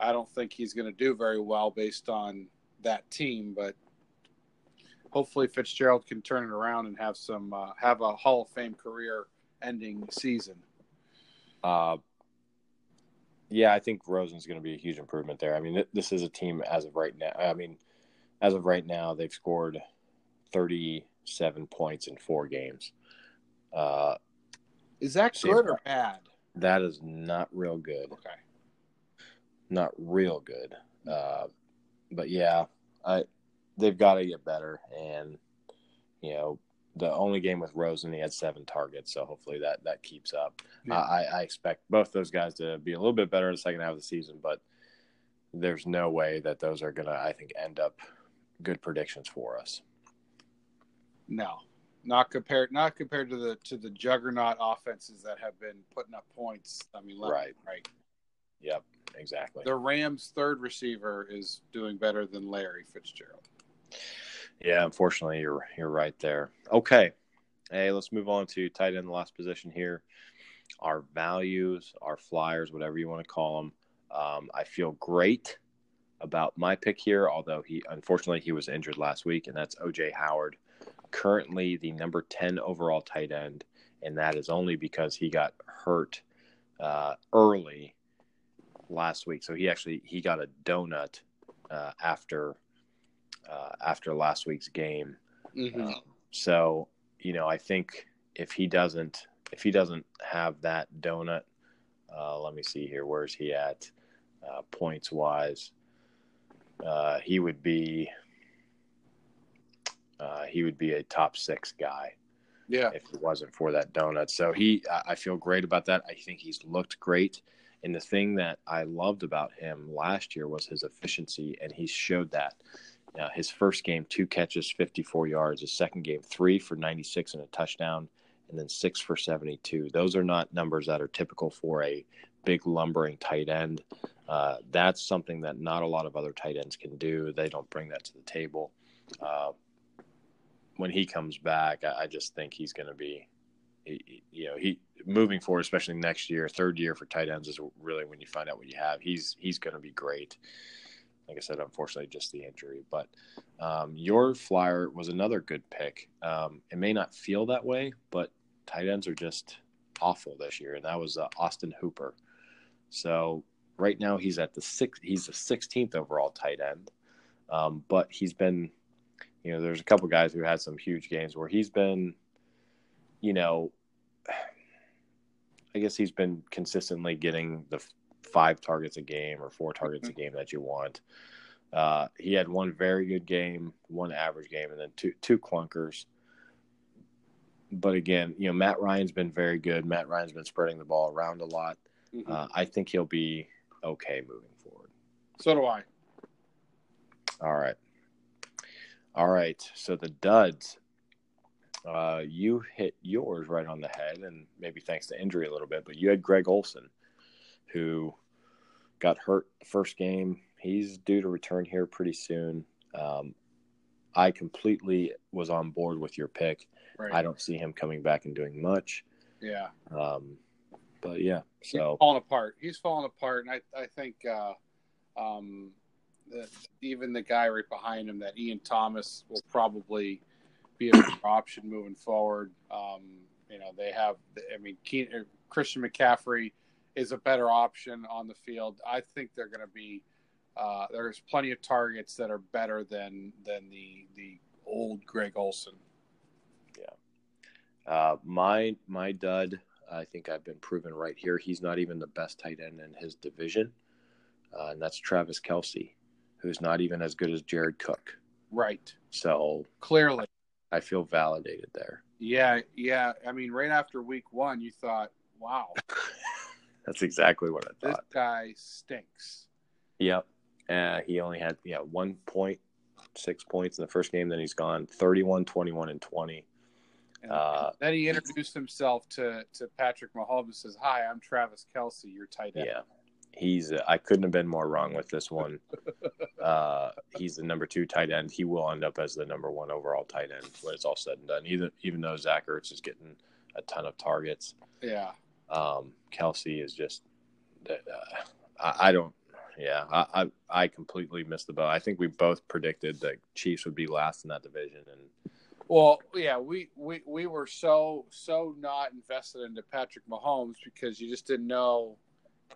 I 0.00 0.12
don't 0.12 0.28
think 0.30 0.52
he's 0.52 0.74
going 0.74 0.86
to 0.86 0.96
do 0.96 1.14
very 1.14 1.40
well 1.40 1.70
based 1.70 2.08
on 2.08 2.46
that 2.82 3.08
team. 3.10 3.54
But 3.56 3.74
hopefully 5.10 5.46
Fitzgerald 5.46 6.06
can 6.06 6.22
turn 6.22 6.44
it 6.44 6.50
around 6.50 6.86
and 6.86 6.98
have 6.98 7.16
some 7.16 7.52
uh, 7.52 7.70
have 7.76 8.00
a 8.00 8.12
Hall 8.12 8.42
of 8.42 8.48
Fame 8.48 8.74
career 8.74 9.26
ending 9.62 10.08
season. 10.10 10.56
Uh, 11.62 11.98
yeah, 13.48 13.74
I 13.74 13.78
think 13.78 14.02
Rosen's 14.08 14.46
going 14.46 14.58
to 14.58 14.62
be 14.62 14.74
a 14.74 14.78
huge 14.78 14.98
improvement 14.98 15.38
there. 15.38 15.54
I 15.54 15.60
mean, 15.60 15.84
this 15.92 16.10
is 16.10 16.22
a 16.22 16.28
team 16.28 16.62
as 16.68 16.86
of 16.86 16.96
right 16.96 17.14
now. 17.16 17.32
I 17.38 17.52
mean, 17.52 17.76
as 18.40 18.54
of 18.54 18.64
right 18.64 18.84
now, 18.84 19.14
they've 19.14 19.32
scored 19.32 19.78
37 20.52 21.66
points 21.66 22.06
in 22.06 22.16
four 22.16 22.46
games. 22.46 22.92
Uh, 23.72 24.14
is 25.00 25.14
that 25.14 25.38
good 25.40 25.68
or 25.68 25.80
bad? 25.84 26.20
That 26.54 26.82
is 26.82 27.00
not 27.02 27.48
real 27.52 27.76
good. 27.76 28.10
Okay. 28.12 28.30
Not 29.72 29.92
real 29.96 30.40
good. 30.40 30.74
Uh, 31.10 31.46
but 32.10 32.28
yeah, 32.28 32.66
I 33.04 33.24
they've 33.78 33.96
got 33.96 34.14
to 34.14 34.26
get 34.26 34.44
better, 34.44 34.80
and 34.96 35.38
you 36.20 36.34
know 36.34 36.58
the 36.96 37.10
only 37.10 37.40
game 37.40 37.58
with 37.58 37.74
Rosen, 37.74 38.12
he 38.12 38.20
had 38.20 38.34
seven 38.34 38.66
targets, 38.66 39.14
so 39.14 39.24
hopefully 39.24 39.58
that 39.60 39.82
that 39.84 40.02
keeps 40.02 40.34
up. 40.34 40.60
Yeah. 40.84 40.96
I, 41.00 41.22
I 41.22 41.40
expect 41.40 41.84
both 41.88 42.12
those 42.12 42.30
guys 42.30 42.52
to 42.54 42.76
be 42.78 42.92
a 42.92 42.98
little 42.98 43.14
bit 43.14 43.30
better 43.30 43.48
in 43.48 43.54
the 43.54 43.58
second 43.58 43.80
half 43.80 43.92
of 43.92 43.96
the 43.96 44.02
season, 44.02 44.38
but 44.42 44.60
there's 45.54 45.86
no 45.86 46.10
way 46.10 46.40
that 46.40 46.60
those 46.60 46.82
are 46.82 46.92
gonna, 46.92 47.10
I 47.12 47.32
think, 47.32 47.52
end 47.56 47.80
up 47.80 47.98
good 48.62 48.82
predictions 48.82 49.26
for 49.26 49.58
us. 49.58 49.80
No, 51.28 51.60
not 52.04 52.30
compared. 52.30 52.72
Not 52.72 52.94
compared 52.94 53.30
to 53.30 53.36
the 53.38 53.56
to 53.64 53.78
the 53.78 53.88
juggernaut 53.88 54.58
offenses 54.60 55.22
that 55.22 55.38
have 55.38 55.58
been 55.58 55.78
putting 55.94 56.14
up 56.14 56.26
points. 56.36 56.82
I 56.94 57.00
mean, 57.00 57.18
Right. 57.18 57.54
right. 57.66 57.88
Yep, 58.62 58.82
exactly. 59.16 59.62
The 59.64 59.74
Rams' 59.74 60.32
third 60.34 60.60
receiver 60.60 61.26
is 61.30 61.62
doing 61.72 61.96
better 61.96 62.26
than 62.26 62.48
Larry 62.48 62.84
Fitzgerald. 62.92 63.48
Yeah, 64.60 64.84
unfortunately, 64.84 65.40
you're 65.40 65.66
you're 65.76 65.88
right 65.88 66.18
there. 66.20 66.50
Okay, 66.70 67.10
hey, 67.70 67.90
let's 67.90 68.12
move 68.12 68.28
on 68.28 68.46
to 68.48 68.68
tight 68.68 68.94
end, 68.94 69.08
the 69.08 69.12
last 69.12 69.36
position 69.36 69.70
here. 69.70 70.02
Our 70.80 71.04
values, 71.12 71.94
our 72.00 72.16
flyers, 72.16 72.72
whatever 72.72 72.98
you 72.98 73.08
want 73.08 73.22
to 73.22 73.28
call 73.28 73.62
them. 73.62 73.72
Um, 74.10 74.50
I 74.54 74.64
feel 74.64 74.92
great 74.92 75.58
about 76.20 76.56
my 76.56 76.76
pick 76.76 76.98
here, 76.98 77.28
although 77.28 77.62
he 77.62 77.82
unfortunately 77.90 78.40
he 78.40 78.52
was 78.52 78.68
injured 78.68 78.98
last 78.98 79.24
week, 79.24 79.48
and 79.48 79.56
that's 79.56 79.74
OJ 79.76 80.12
Howard, 80.12 80.56
currently 81.10 81.76
the 81.76 81.92
number 81.92 82.22
ten 82.22 82.58
overall 82.60 83.00
tight 83.00 83.32
end, 83.32 83.64
and 84.02 84.16
that 84.16 84.36
is 84.36 84.48
only 84.48 84.76
because 84.76 85.16
he 85.16 85.28
got 85.28 85.54
hurt 85.66 86.22
uh, 86.78 87.14
early 87.32 87.94
last 88.92 89.26
week. 89.26 89.42
So 89.42 89.54
he 89.54 89.68
actually 89.68 90.02
he 90.04 90.20
got 90.20 90.42
a 90.42 90.48
donut 90.64 91.20
uh, 91.70 91.92
after 92.02 92.56
uh, 93.50 93.70
after 93.84 94.14
last 94.14 94.46
week's 94.46 94.68
game. 94.68 95.16
Mm-hmm. 95.56 95.80
Um, 95.80 95.94
so 96.30 96.88
you 97.20 97.32
know, 97.32 97.48
I 97.48 97.58
think 97.58 98.06
if 98.34 98.52
he 98.52 98.66
doesn't 98.66 99.26
if 99.52 99.62
he 99.62 99.70
doesn't 99.70 100.06
have 100.22 100.60
that 100.62 100.88
donut, 101.00 101.42
uh, 102.14 102.40
let 102.40 102.54
me 102.54 102.62
see 102.62 102.86
here. 102.86 103.06
Where's 103.06 103.34
he 103.34 103.52
at 103.52 103.90
uh, 104.48 104.62
points 104.70 105.12
wise? 105.12 105.72
Uh, 106.84 107.18
he 107.20 107.38
would 107.38 107.62
be 107.62 108.08
uh, 110.18 110.44
he 110.44 110.62
would 110.62 110.78
be 110.78 110.92
a 110.92 111.02
top 111.04 111.36
six 111.36 111.72
guy 111.72 112.14
yeah, 112.72 112.88
if 112.94 113.02
it 113.12 113.20
wasn't 113.20 113.54
for 113.54 113.70
that 113.72 113.92
donut. 113.92 114.30
So 114.30 114.52
he, 114.52 114.82
I- 115.06 115.14
feel 115.14 115.36
great 115.36 115.62
about 115.64 115.84
that. 115.86 116.02
I 116.08 116.14
think 116.14 116.40
he's 116.40 116.60
looked 116.64 116.98
great. 116.98 117.42
And 117.84 117.94
the 117.94 118.00
thing 118.00 118.36
that 118.36 118.60
I 118.66 118.84
loved 118.84 119.24
about 119.24 119.52
him 119.52 119.92
last 119.94 120.34
year 120.36 120.48
was 120.48 120.64
his 120.66 120.82
efficiency, 120.84 121.56
and 121.60 121.72
he 121.72 121.86
showed 121.86 122.30
that. 122.30 122.54
Uh, 123.20 123.28
his 123.34 123.50
first 123.50 123.84
game, 123.84 124.06
two 124.08 124.26
catches, 124.26 124.70
54 124.70 125.26
yards. 125.26 125.60
His 125.60 125.72
second 125.72 126.02
game, 126.02 126.22
three 126.22 126.58
for 126.58 126.76
96 126.76 127.34
and 127.34 127.42
a 127.42 127.46
touchdown, 127.46 128.08
and 128.48 128.58
then 128.58 128.68
six 128.68 129.00
for 129.00 129.16
72. 129.16 129.90
Those 129.92 130.16
are 130.16 130.24
not 130.24 130.54
numbers 130.54 130.86
that 130.86 131.02
are 131.02 131.08
typical 131.08 131.50
for 131.50 131.82
a 131.82 132.06
big 132.44 132.66
lumbering 132.66 133.16
tight 133.18 133.48
end. 133.48 133.82
Uh, 134.28 134.56
that's 134.70 135.02
something 135.02 135.40
that 135.42 135.58
not 135.58 135.82
a 135.82 135.86
lot 135.86 136.06
of 136.06 136.16
other 136.16 136.32
tight 136.32 136.56
ends 136.56 136.76
can 136.76 136.96
do. 136.96 137.32
They 137.32 137.48
don't 137.48 137.68
bring 137.68 137.88
that 137.90 138.04
to 138.04 138.14
the 138.14 138.22
table. 138.22 138.70
Uh, 139.20 139.50
when 140.76 140.90
he 140.90 141.06
comes 141.06 141.38
back, 141.38 141.84
I, 141.84 142.02
I 142.04 142.06
just 142.06 142.34
think 142.34 142.54
he's 142.54 142.72
going 142.72 142.88
to 142.88 142.94
be, 142.94 143.28
he- 143.84 144.22
you 144.30 144.46
know, 144.46 144.56
he 144.56 144.80
moving 145.06 145.40
forward, 145.40 145.60
especially 145.60 145.94
next 145.94 146.30
year, 146.30 146.48
third 146.48 146.78
year 146.78 146.94
for 146.94 147.06
tight 147.06 147.28
ends 147.28 147.48
is 147.48 147.58
really 147.80 148.04
when 148.04 148.20
you 148.20 148.26
find 148.26 148.48
out 148.48 148.58
what 148.58 148.68
you 148.68 148.76
have. 148.78 149.00
He's 149.00 149.36
he's 149.38 149.58
going 149.58 149.74
to 149.74 149.80
be 149.80 149.90
great. 149.90 150.36
Like 151.28 151.36
I 151.36 151.40
said, 151.40 151.60
unfortunately, 151.60 152.08
just 152.08 152.32
the 152.32 152.44
injury. 152.44 152.82
But 152.90 153.08
um, 153.60 153.92
your 153.96 154.34
flyer 154.34 154.90
was 154.90 155.08
another 155.08 155.40
good 155.40 155.68
pick. 155.70 156.08
Um, 156.22 156.62
it 156.70 156.78
may 156.78 156.92
not 156.92 157.14
feel 157.14 157.46
that 157.46 157.64
way, 157.64 157.92
but 158.10 158.30
tight 158.66 158.88
ends 158.88 159.06
are 159.06 159.14
just 159.14 159.58
awful 160.00 160.36
this 160.38 160.60
year, 160.60 160.74
and 160.74 160.84
that 160.84 160.98
was 160.98 161.16
uh, 161.16 161.28
Austin 161.36 161.72
Hooper. 161.80 162.14
So 162.90 163.44
right 163.78 163.98
now 163.98 164.16
he's 164.16 164.38
at 164.38 164.52
the 164.54 164.60
six. 164.60 164.98
He's 165.02 165.26
the 165.26 165.32
16th 165.32 165.94
overall 165.94 166.30
tight 166.30 166.60
end, 166.60 166.90
um, 167.50 167.84
but 167.88 168.08
he's 168.10 168.32
been 168.34 168.70
you 169.44 169.52
know, 169.52 169.60
there's 169.60 169.80
a 169.80 169.84
couple 169.84 170.06
guys 170.08 170.32
who 170.32 170.42
had 170.42 170.60
some 170.60 170.78
huge 170.78 171.08
games 171.08 171.36
where 171.36 171.48
he's 171.48 171.70
been, 171.70 172.14
you 173.20 173.32
know, 173.32 173.72
I 175.74 175.78
guess 175.78 175.96
he's 175.96 176.12
been 176.12 176.42
consistently 176.50 177.14
getting 177.14 177.64
the 177.70 177.82
five 178.22 178.60
targets 178.60 178.98
a 178.98 179.02
game 179.02 179.42
or 179.42 179.50
four 179.50 179.72
targets 179.72 180.08
a 180.08 180.12
game 180.12 180.32
that 180.34 180.52
you 180.52 180.60
want. 180.60 181.00
Uh, 181.72 182.08
he 182.18 182.34
had 182.34 182.46
one 182.48 182.72
very 182.72 183.06
good 183.06 183.24
game, 183.24 183.72
one 183.88 184.12
average 184.12 184.50
game, 184.50 184.70
and 184.70 184.78
then 184.78 184.90
two 184.96 185.12
two 185.22 185.38
clunkers. 185.38 186.04
But 187.72 187.94
again, 187.94 188.34
you 188.38 188.48
know, 188.48 188.52
Matt 188.52 188.78
Ryan's 188.80 189.12
been 189.12 189.32
very 189.32 189.58
good. 189.58 189.86
Matt 189.86 190.06
Ryan's 190.06 190.32
been 190.32 190.44
spreading 190.44 190.78
the 190.78 190.84
ball 190.84 191.10
around 191.10 191.40
a 191.40 191.46
lot. 191.46 191.78
Mhm. 192.14 192.28
Uh, 192.30 192.46
I 192.54 192.66
think 192.66 192.90
he'll 192.90 193.06
be 193.06 193.48
okay 193.82 194.22
moving 194.28 194.50
forward. 194.62 194.90
so 195.40 195.54
do 195.54 195.64
I. 195.64 195.82
All 197.40 197.56
right. 197.56 197.74
All 199.14 199.28
right. 199.28 199.62
So 199.74 199.96
the 199.96 200.08
duds, 200.08 200.78
uh, 201.86 202.22
you 202.26 202.62
hit 202.74 202.94
yours 203.02 203.48
right 203.48 203.66
on 203.66 203.80
the 203.80 203.88
head, 203.88 204.18
and 204.18 204.46
maybe 204.58 204.80
thanks 204.80 205.06
to 205.08 205.20
injury 205.20 205.46
a 205.46 205.52
little 205.52 205.66
bit, 205.66 205.84
but 205.84 205.96
you 205.96 206.08
had 206.08 206.22
Greg 206.22 206.48
Olsen, 206.48 206.88
who 207.72 208.14
got 208.98 209.18
hurt 209.18 209.46
the 209.60 209.66
first 209.66 209.96
game. 209.96 210.40
He's 210.58 210.98
due 210.98 211.20
to 211.20 211.28
return 211.28 211.64
here 211.64 211.86
pretty 211.86 212.12
soon. 212.12 212.64
Um, 212.94 213.34
I 214.14 214.30
completely 214.30 215.12
was 215.32 215.50
on 215.50 215.70
board 215.70 215.98
with 215.98 216.16
your 216.16 216.28
pick. 216.28 216.68
Right. 216.98 217.12
I 217.12 217.22
don't 217.22 217.40
see 217.40 217.56
him 217.56 217.72
coming 217.72 218.02
back 218.02 218.26
and 218.26 218.34
doing 218.34 218.60
much. 218.62 219.04
Yeah. 219.40 219.68
Um, 219.90 220.36
but 221.00 221.20
yeah, 221.20 221.40
so 221.62 221.90
He's 221.90 221.98
falling 221.98 222.18
apart. 222.18 222.56
He's 222.60 222.78
falling 222.78 223.06
apart, 223.06 223.44
and 223.44 223.50
I 223.54 223.78
I 223.78 223.86
think 223.86 224.14
uh, 224.24 224.52
um, 225.20 225.72
the, 226.32 226.48
even 226.80 227.12
the 227.12 227.22
guy 227.22 227.48
right 227.48 227.68
behind 227.68 228.08
him, 228.08 228.18
that 228.20 228.36
Ian 228.38 228.60
Thomas, 228.60 229.24
will 229.28 229.42
probably 229.50 230.20
be 230.78 230.88
a 230.88 230.92
better 230.92 231.12
option 231.24 231.68
moving 231.68 231.94
forward. 231.94 232.52
Um, 232.70 233.02
you 233.50 233.58
know, 233.58 233.70
they 233.76 233.92
have. 233.92 234.16
I 234.52 234.58
mean, 234.58 234.76
Keen, 234.84 235.08
uh, 235.14 235.22
Christian 235.48 235.82
McCaffrey 235.82 236.52
is 236.96 237.12
a 237.12 237.18
better 237.18 237.50
option 237.50 238.04
on 238.10 238.26
the 238.26 238.34
field. 238.34 238.80
I 238.86 239.00
think 239.00 239.30
they're 239.36 239.48
going 239.48 239.60
to 239.60 239.66
be. 239.66 240.02
Uh, 240.56 240.86
there's 240.90 241.22
plenty 241.30 241.50
of 241.50 241.62
targets 241.62 242.16
that 242.16 242.30
are 242.30 242.38
better 242.38 242.84
than 242.84 243.32
than 243.44 243.70
the 243.70 244.06
the 244.16 244.38
old 244.66 245.04
Greg 245.06 245.32
Olsen. 245.36 245.74
Uh, 247.86 248.16
my 248.24 248.76
my 248.86 249.12
dud, 249.12 249.58
I 249.90 250.04
think 250.04 250.28
I've 250.28 250.44
been 250.44 250.58
proven 250.60 250.94
right 250.94 251.16
here. 251.16 251.36
He's 251.36 251.62
not 251.62 251.78
even 251.78 251.98
the 251.98 252.06
best 252.06 252.38
tight 252.38 252.60
end 252.64 252.80
in 252.80 252.94
his 252.94 253.14
division, 253.16 253.72
uh, 254.58 254.68
and 254.68 254.80
that's 254.80 254.98
Travis 254.98 255.40
Kelce, 255.40 255.94
who's 256.42 256.60
not 256.60 256.80
even 256.80 257.00
as 257.02 257.14
good 257.14 257.30
as 257.30 257.42
Jared 257.42 257.78
Cook. 257.78 258.16
Right. 258.50 258.92
So 259.10 259.64
Clearly. 259.80 260.26
I 260.72 260.80
feel 260.80 261.04
validated 261.04 261.70
there. 261.74 262.02
Yeah. 262.18 262.60
Yeah. 262.76 263.12
I 263.26 263.32
mean, 263.32 263.52
right 263.52 263.70
after 263.70 264.02
week 264.02 264.32
one, 264.32 264.60
you 264.60 264.70
thought, 264.72 265.10
"Wow, 265.38 265.72
That's 266.86 267.02
exactly 267.02 267.50
what 267.50 267.64
I 267.66 267.70
thought." 267.80 267.96
this 267.98 268.06
guy 268.12 268.52
stinks." 268.56 269.46
Yep. 269.98 270.26
Uh, 270.68 271.00
he 271.06 271.20
only 271.20 271.38
had 271.38 271.56
yeah 271.64 271.78
one 271.78 272.14
point 272.26 272.58
six 273.16 273.44
points 273.44 273.78
in 273.78 273.82
the 273.82 273.90
first 273.90 274.12
game. 274.12 274.28
Then 274.28 274.38
he's 274.38 274.54
gone 274.54 274.86
31, 274.86 275.44
21, 275.44 275.88
and 275.90 276.00
twenty. 276.00 276.44
And 277.22 277.30
Uh, 277.30 277.70
then 277.80 277.92
he 277.94 278.08
introduced 278.08 278.54
himself 278.54 279.08
to, 279.10 279.44
to 279.54 279.68
Patrick 279.78 280.12
Mahomes 280.14 280.44
and 280.44 280.54
says, 280.54 280.76
Hi, 280.80 281.04
I'm 281.04 281.20
Travis 281.20 281.66
Kelce, 281.76 282.04
your 282.12 282.26
tight 282.26 282.52
end. 282.56 282.66
Yeah, 282.66 282.80
he's. 283.36 283.72
Uh, 283.72 283.82
I 283.88 283.98
couldn't 283.98 284.22
have 284.22 284.32
been 284.32 284.48
more 284.48 284.68
wrong 284.68 284.94
with 284.94 285.08
this 285.08 285.30
one. 285.30 285.58
Uh, 286.42 286.90
he's 287.16 287.36
the 287.36 287.42
number 287.44 287.66
two 287.66 287.86
tight 287.86 288.10
end. 288.10 288.28
He 288.28 288.42
will 288.42 288.68
end 288.72 288.82
up 288.82 288.98
as 288.98 289.14
the 289.14 289.24
number 289.24 289.52
one 289.52 289.70
overall 289.70 290.02
tight 290.02 290.30
end 290.36 290.50
when 290.62 290.74
it's 290.74 290.84
all 290.84 290.96
said 290.96 291.16
and 291.18 291.28
done. 291.28 291.46
Even 291.46 291.70
even 291.82 292.00
though 292.00 292.16
Zach 292.16 292.48
Ertz 292.48 292.72
is 292.72 292.80
getting 292.80 293.14
a 293.54 293.62
ton 293.62 293.86
of 293.86 293.96
targets, 293.96 294.54
Yeah. 294.82 295.12
um, 295.50 295.92
Kelce 296.12 296.60
is 296.64 296.74
just. 296.74 297.02
Uh, 297.70 297.74
I, 298.58 298.88
I 298.88 298.92
don't. 298.92 299.14
Yeah, 299.56 299.84
I, 299.92 300.06
I 300.22 300.26
I 300.50 300.66
completely 300.66 301.22
missed 301.22 301.46
the 301.46 301.52
boat. 301.52 301.68
I 301.68 301.78
think 301.78 302.00
we 302.00 302.08
both 302.08 302.46
predicted 302.48 302.98
that 303.02 303.18
Chiefs 303.36 303.64
would 303.64 303.76
be 303.76 303.86
last 303.86 304.24
in 304.24 304.28
that 304.30 304.42
division, 304.42 304.80
and 304.90 305.32
Well, 305.68 306.00
yeah, 306.12 306.38
we, 306.38 306.70
we, 306.74 307.02
we 307.06 307.26
were 307.28 307.46
so 307.46 308.06
so 308.10 308.56
not 308.58 308.90
invested 308.92 309.42
into 309.42 309.62
Patrick 309.62 310.08
Mahomes 310.10 310.56
because 310.64 311.00
you 311.00 311.08
just 311.08 311.28
didn't 311.28 311.46
know, 311.46 311.98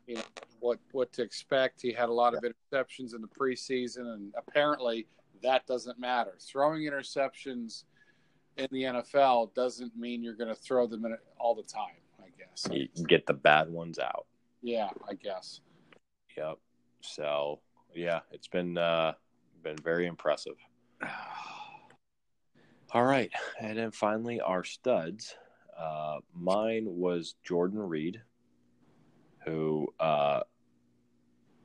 you 0.07 0.17
know 0.17 0.23
what 0.61 0.79
what 0.93 1.13
to 1.15 1.23
expect. 1.23 1.83
He 1.83 1.93
had 1.93 2.09
a 2.09 2.13
lot 2.13 2.35
of 2.35 2.43
interceptions 2.43 3.15
in 3.15 3.21
the 3.21 3.29
preseason, 3.29 4.15
and 4.15 4.35
apparently 4.37 5.07
that 5.43 5.67
doesn't 5.67 5.99
matter. 5.99 6.35
Throwing 6.41 6.83
interceptions 6.83 7.85
in 8.57 8.69
the 8.71 8.83
NFL 8.83 9.55
doesn't 9.55 9.97
mean 9.97 10.23
you're 10.23 10.35
going 10.35 10.55
to 10.55 10.61
throw 10.61 10.87
them 10.87 11.05
in 11.05 11.17
all 11.39 11.55
the 11.55 11.63
time. 11.63 12.01
I 12.21 12.29
guess. 12.39 12.67
you 12.71 13.05
get 13.07 13.27
the 13.27 13.35
bad 13.35 13.71
ones 13.71 13.99
out. 13.99 14.27
Yeah, 14.63 14.89
I 15.09 15.15
guess. 15.15 15.61
Yep. 16.37 16.59
So 17.01 17.61
yeah, 17.95 18.21
it's 18.33 18.49
been 18.49 18.77
uh, 18.77 19.13
been 19.63 19.77
very 19.79 20.07
impressive. 20.07 20.57
All 22.93 23.05
right, 23.05 23.31
and 23.61 23.77
then 23.77 23.91
finally 23.91 24.41
our 24.41 24.65
studs. 24.65 25.35
Uh, 25.79 26.19
mine 26.35 26.87
was 26.87 27.35
Jordan 27.45 27.81
Reed, 27.81 28.23
who 29.47 29.93
uh, 30.01 30.41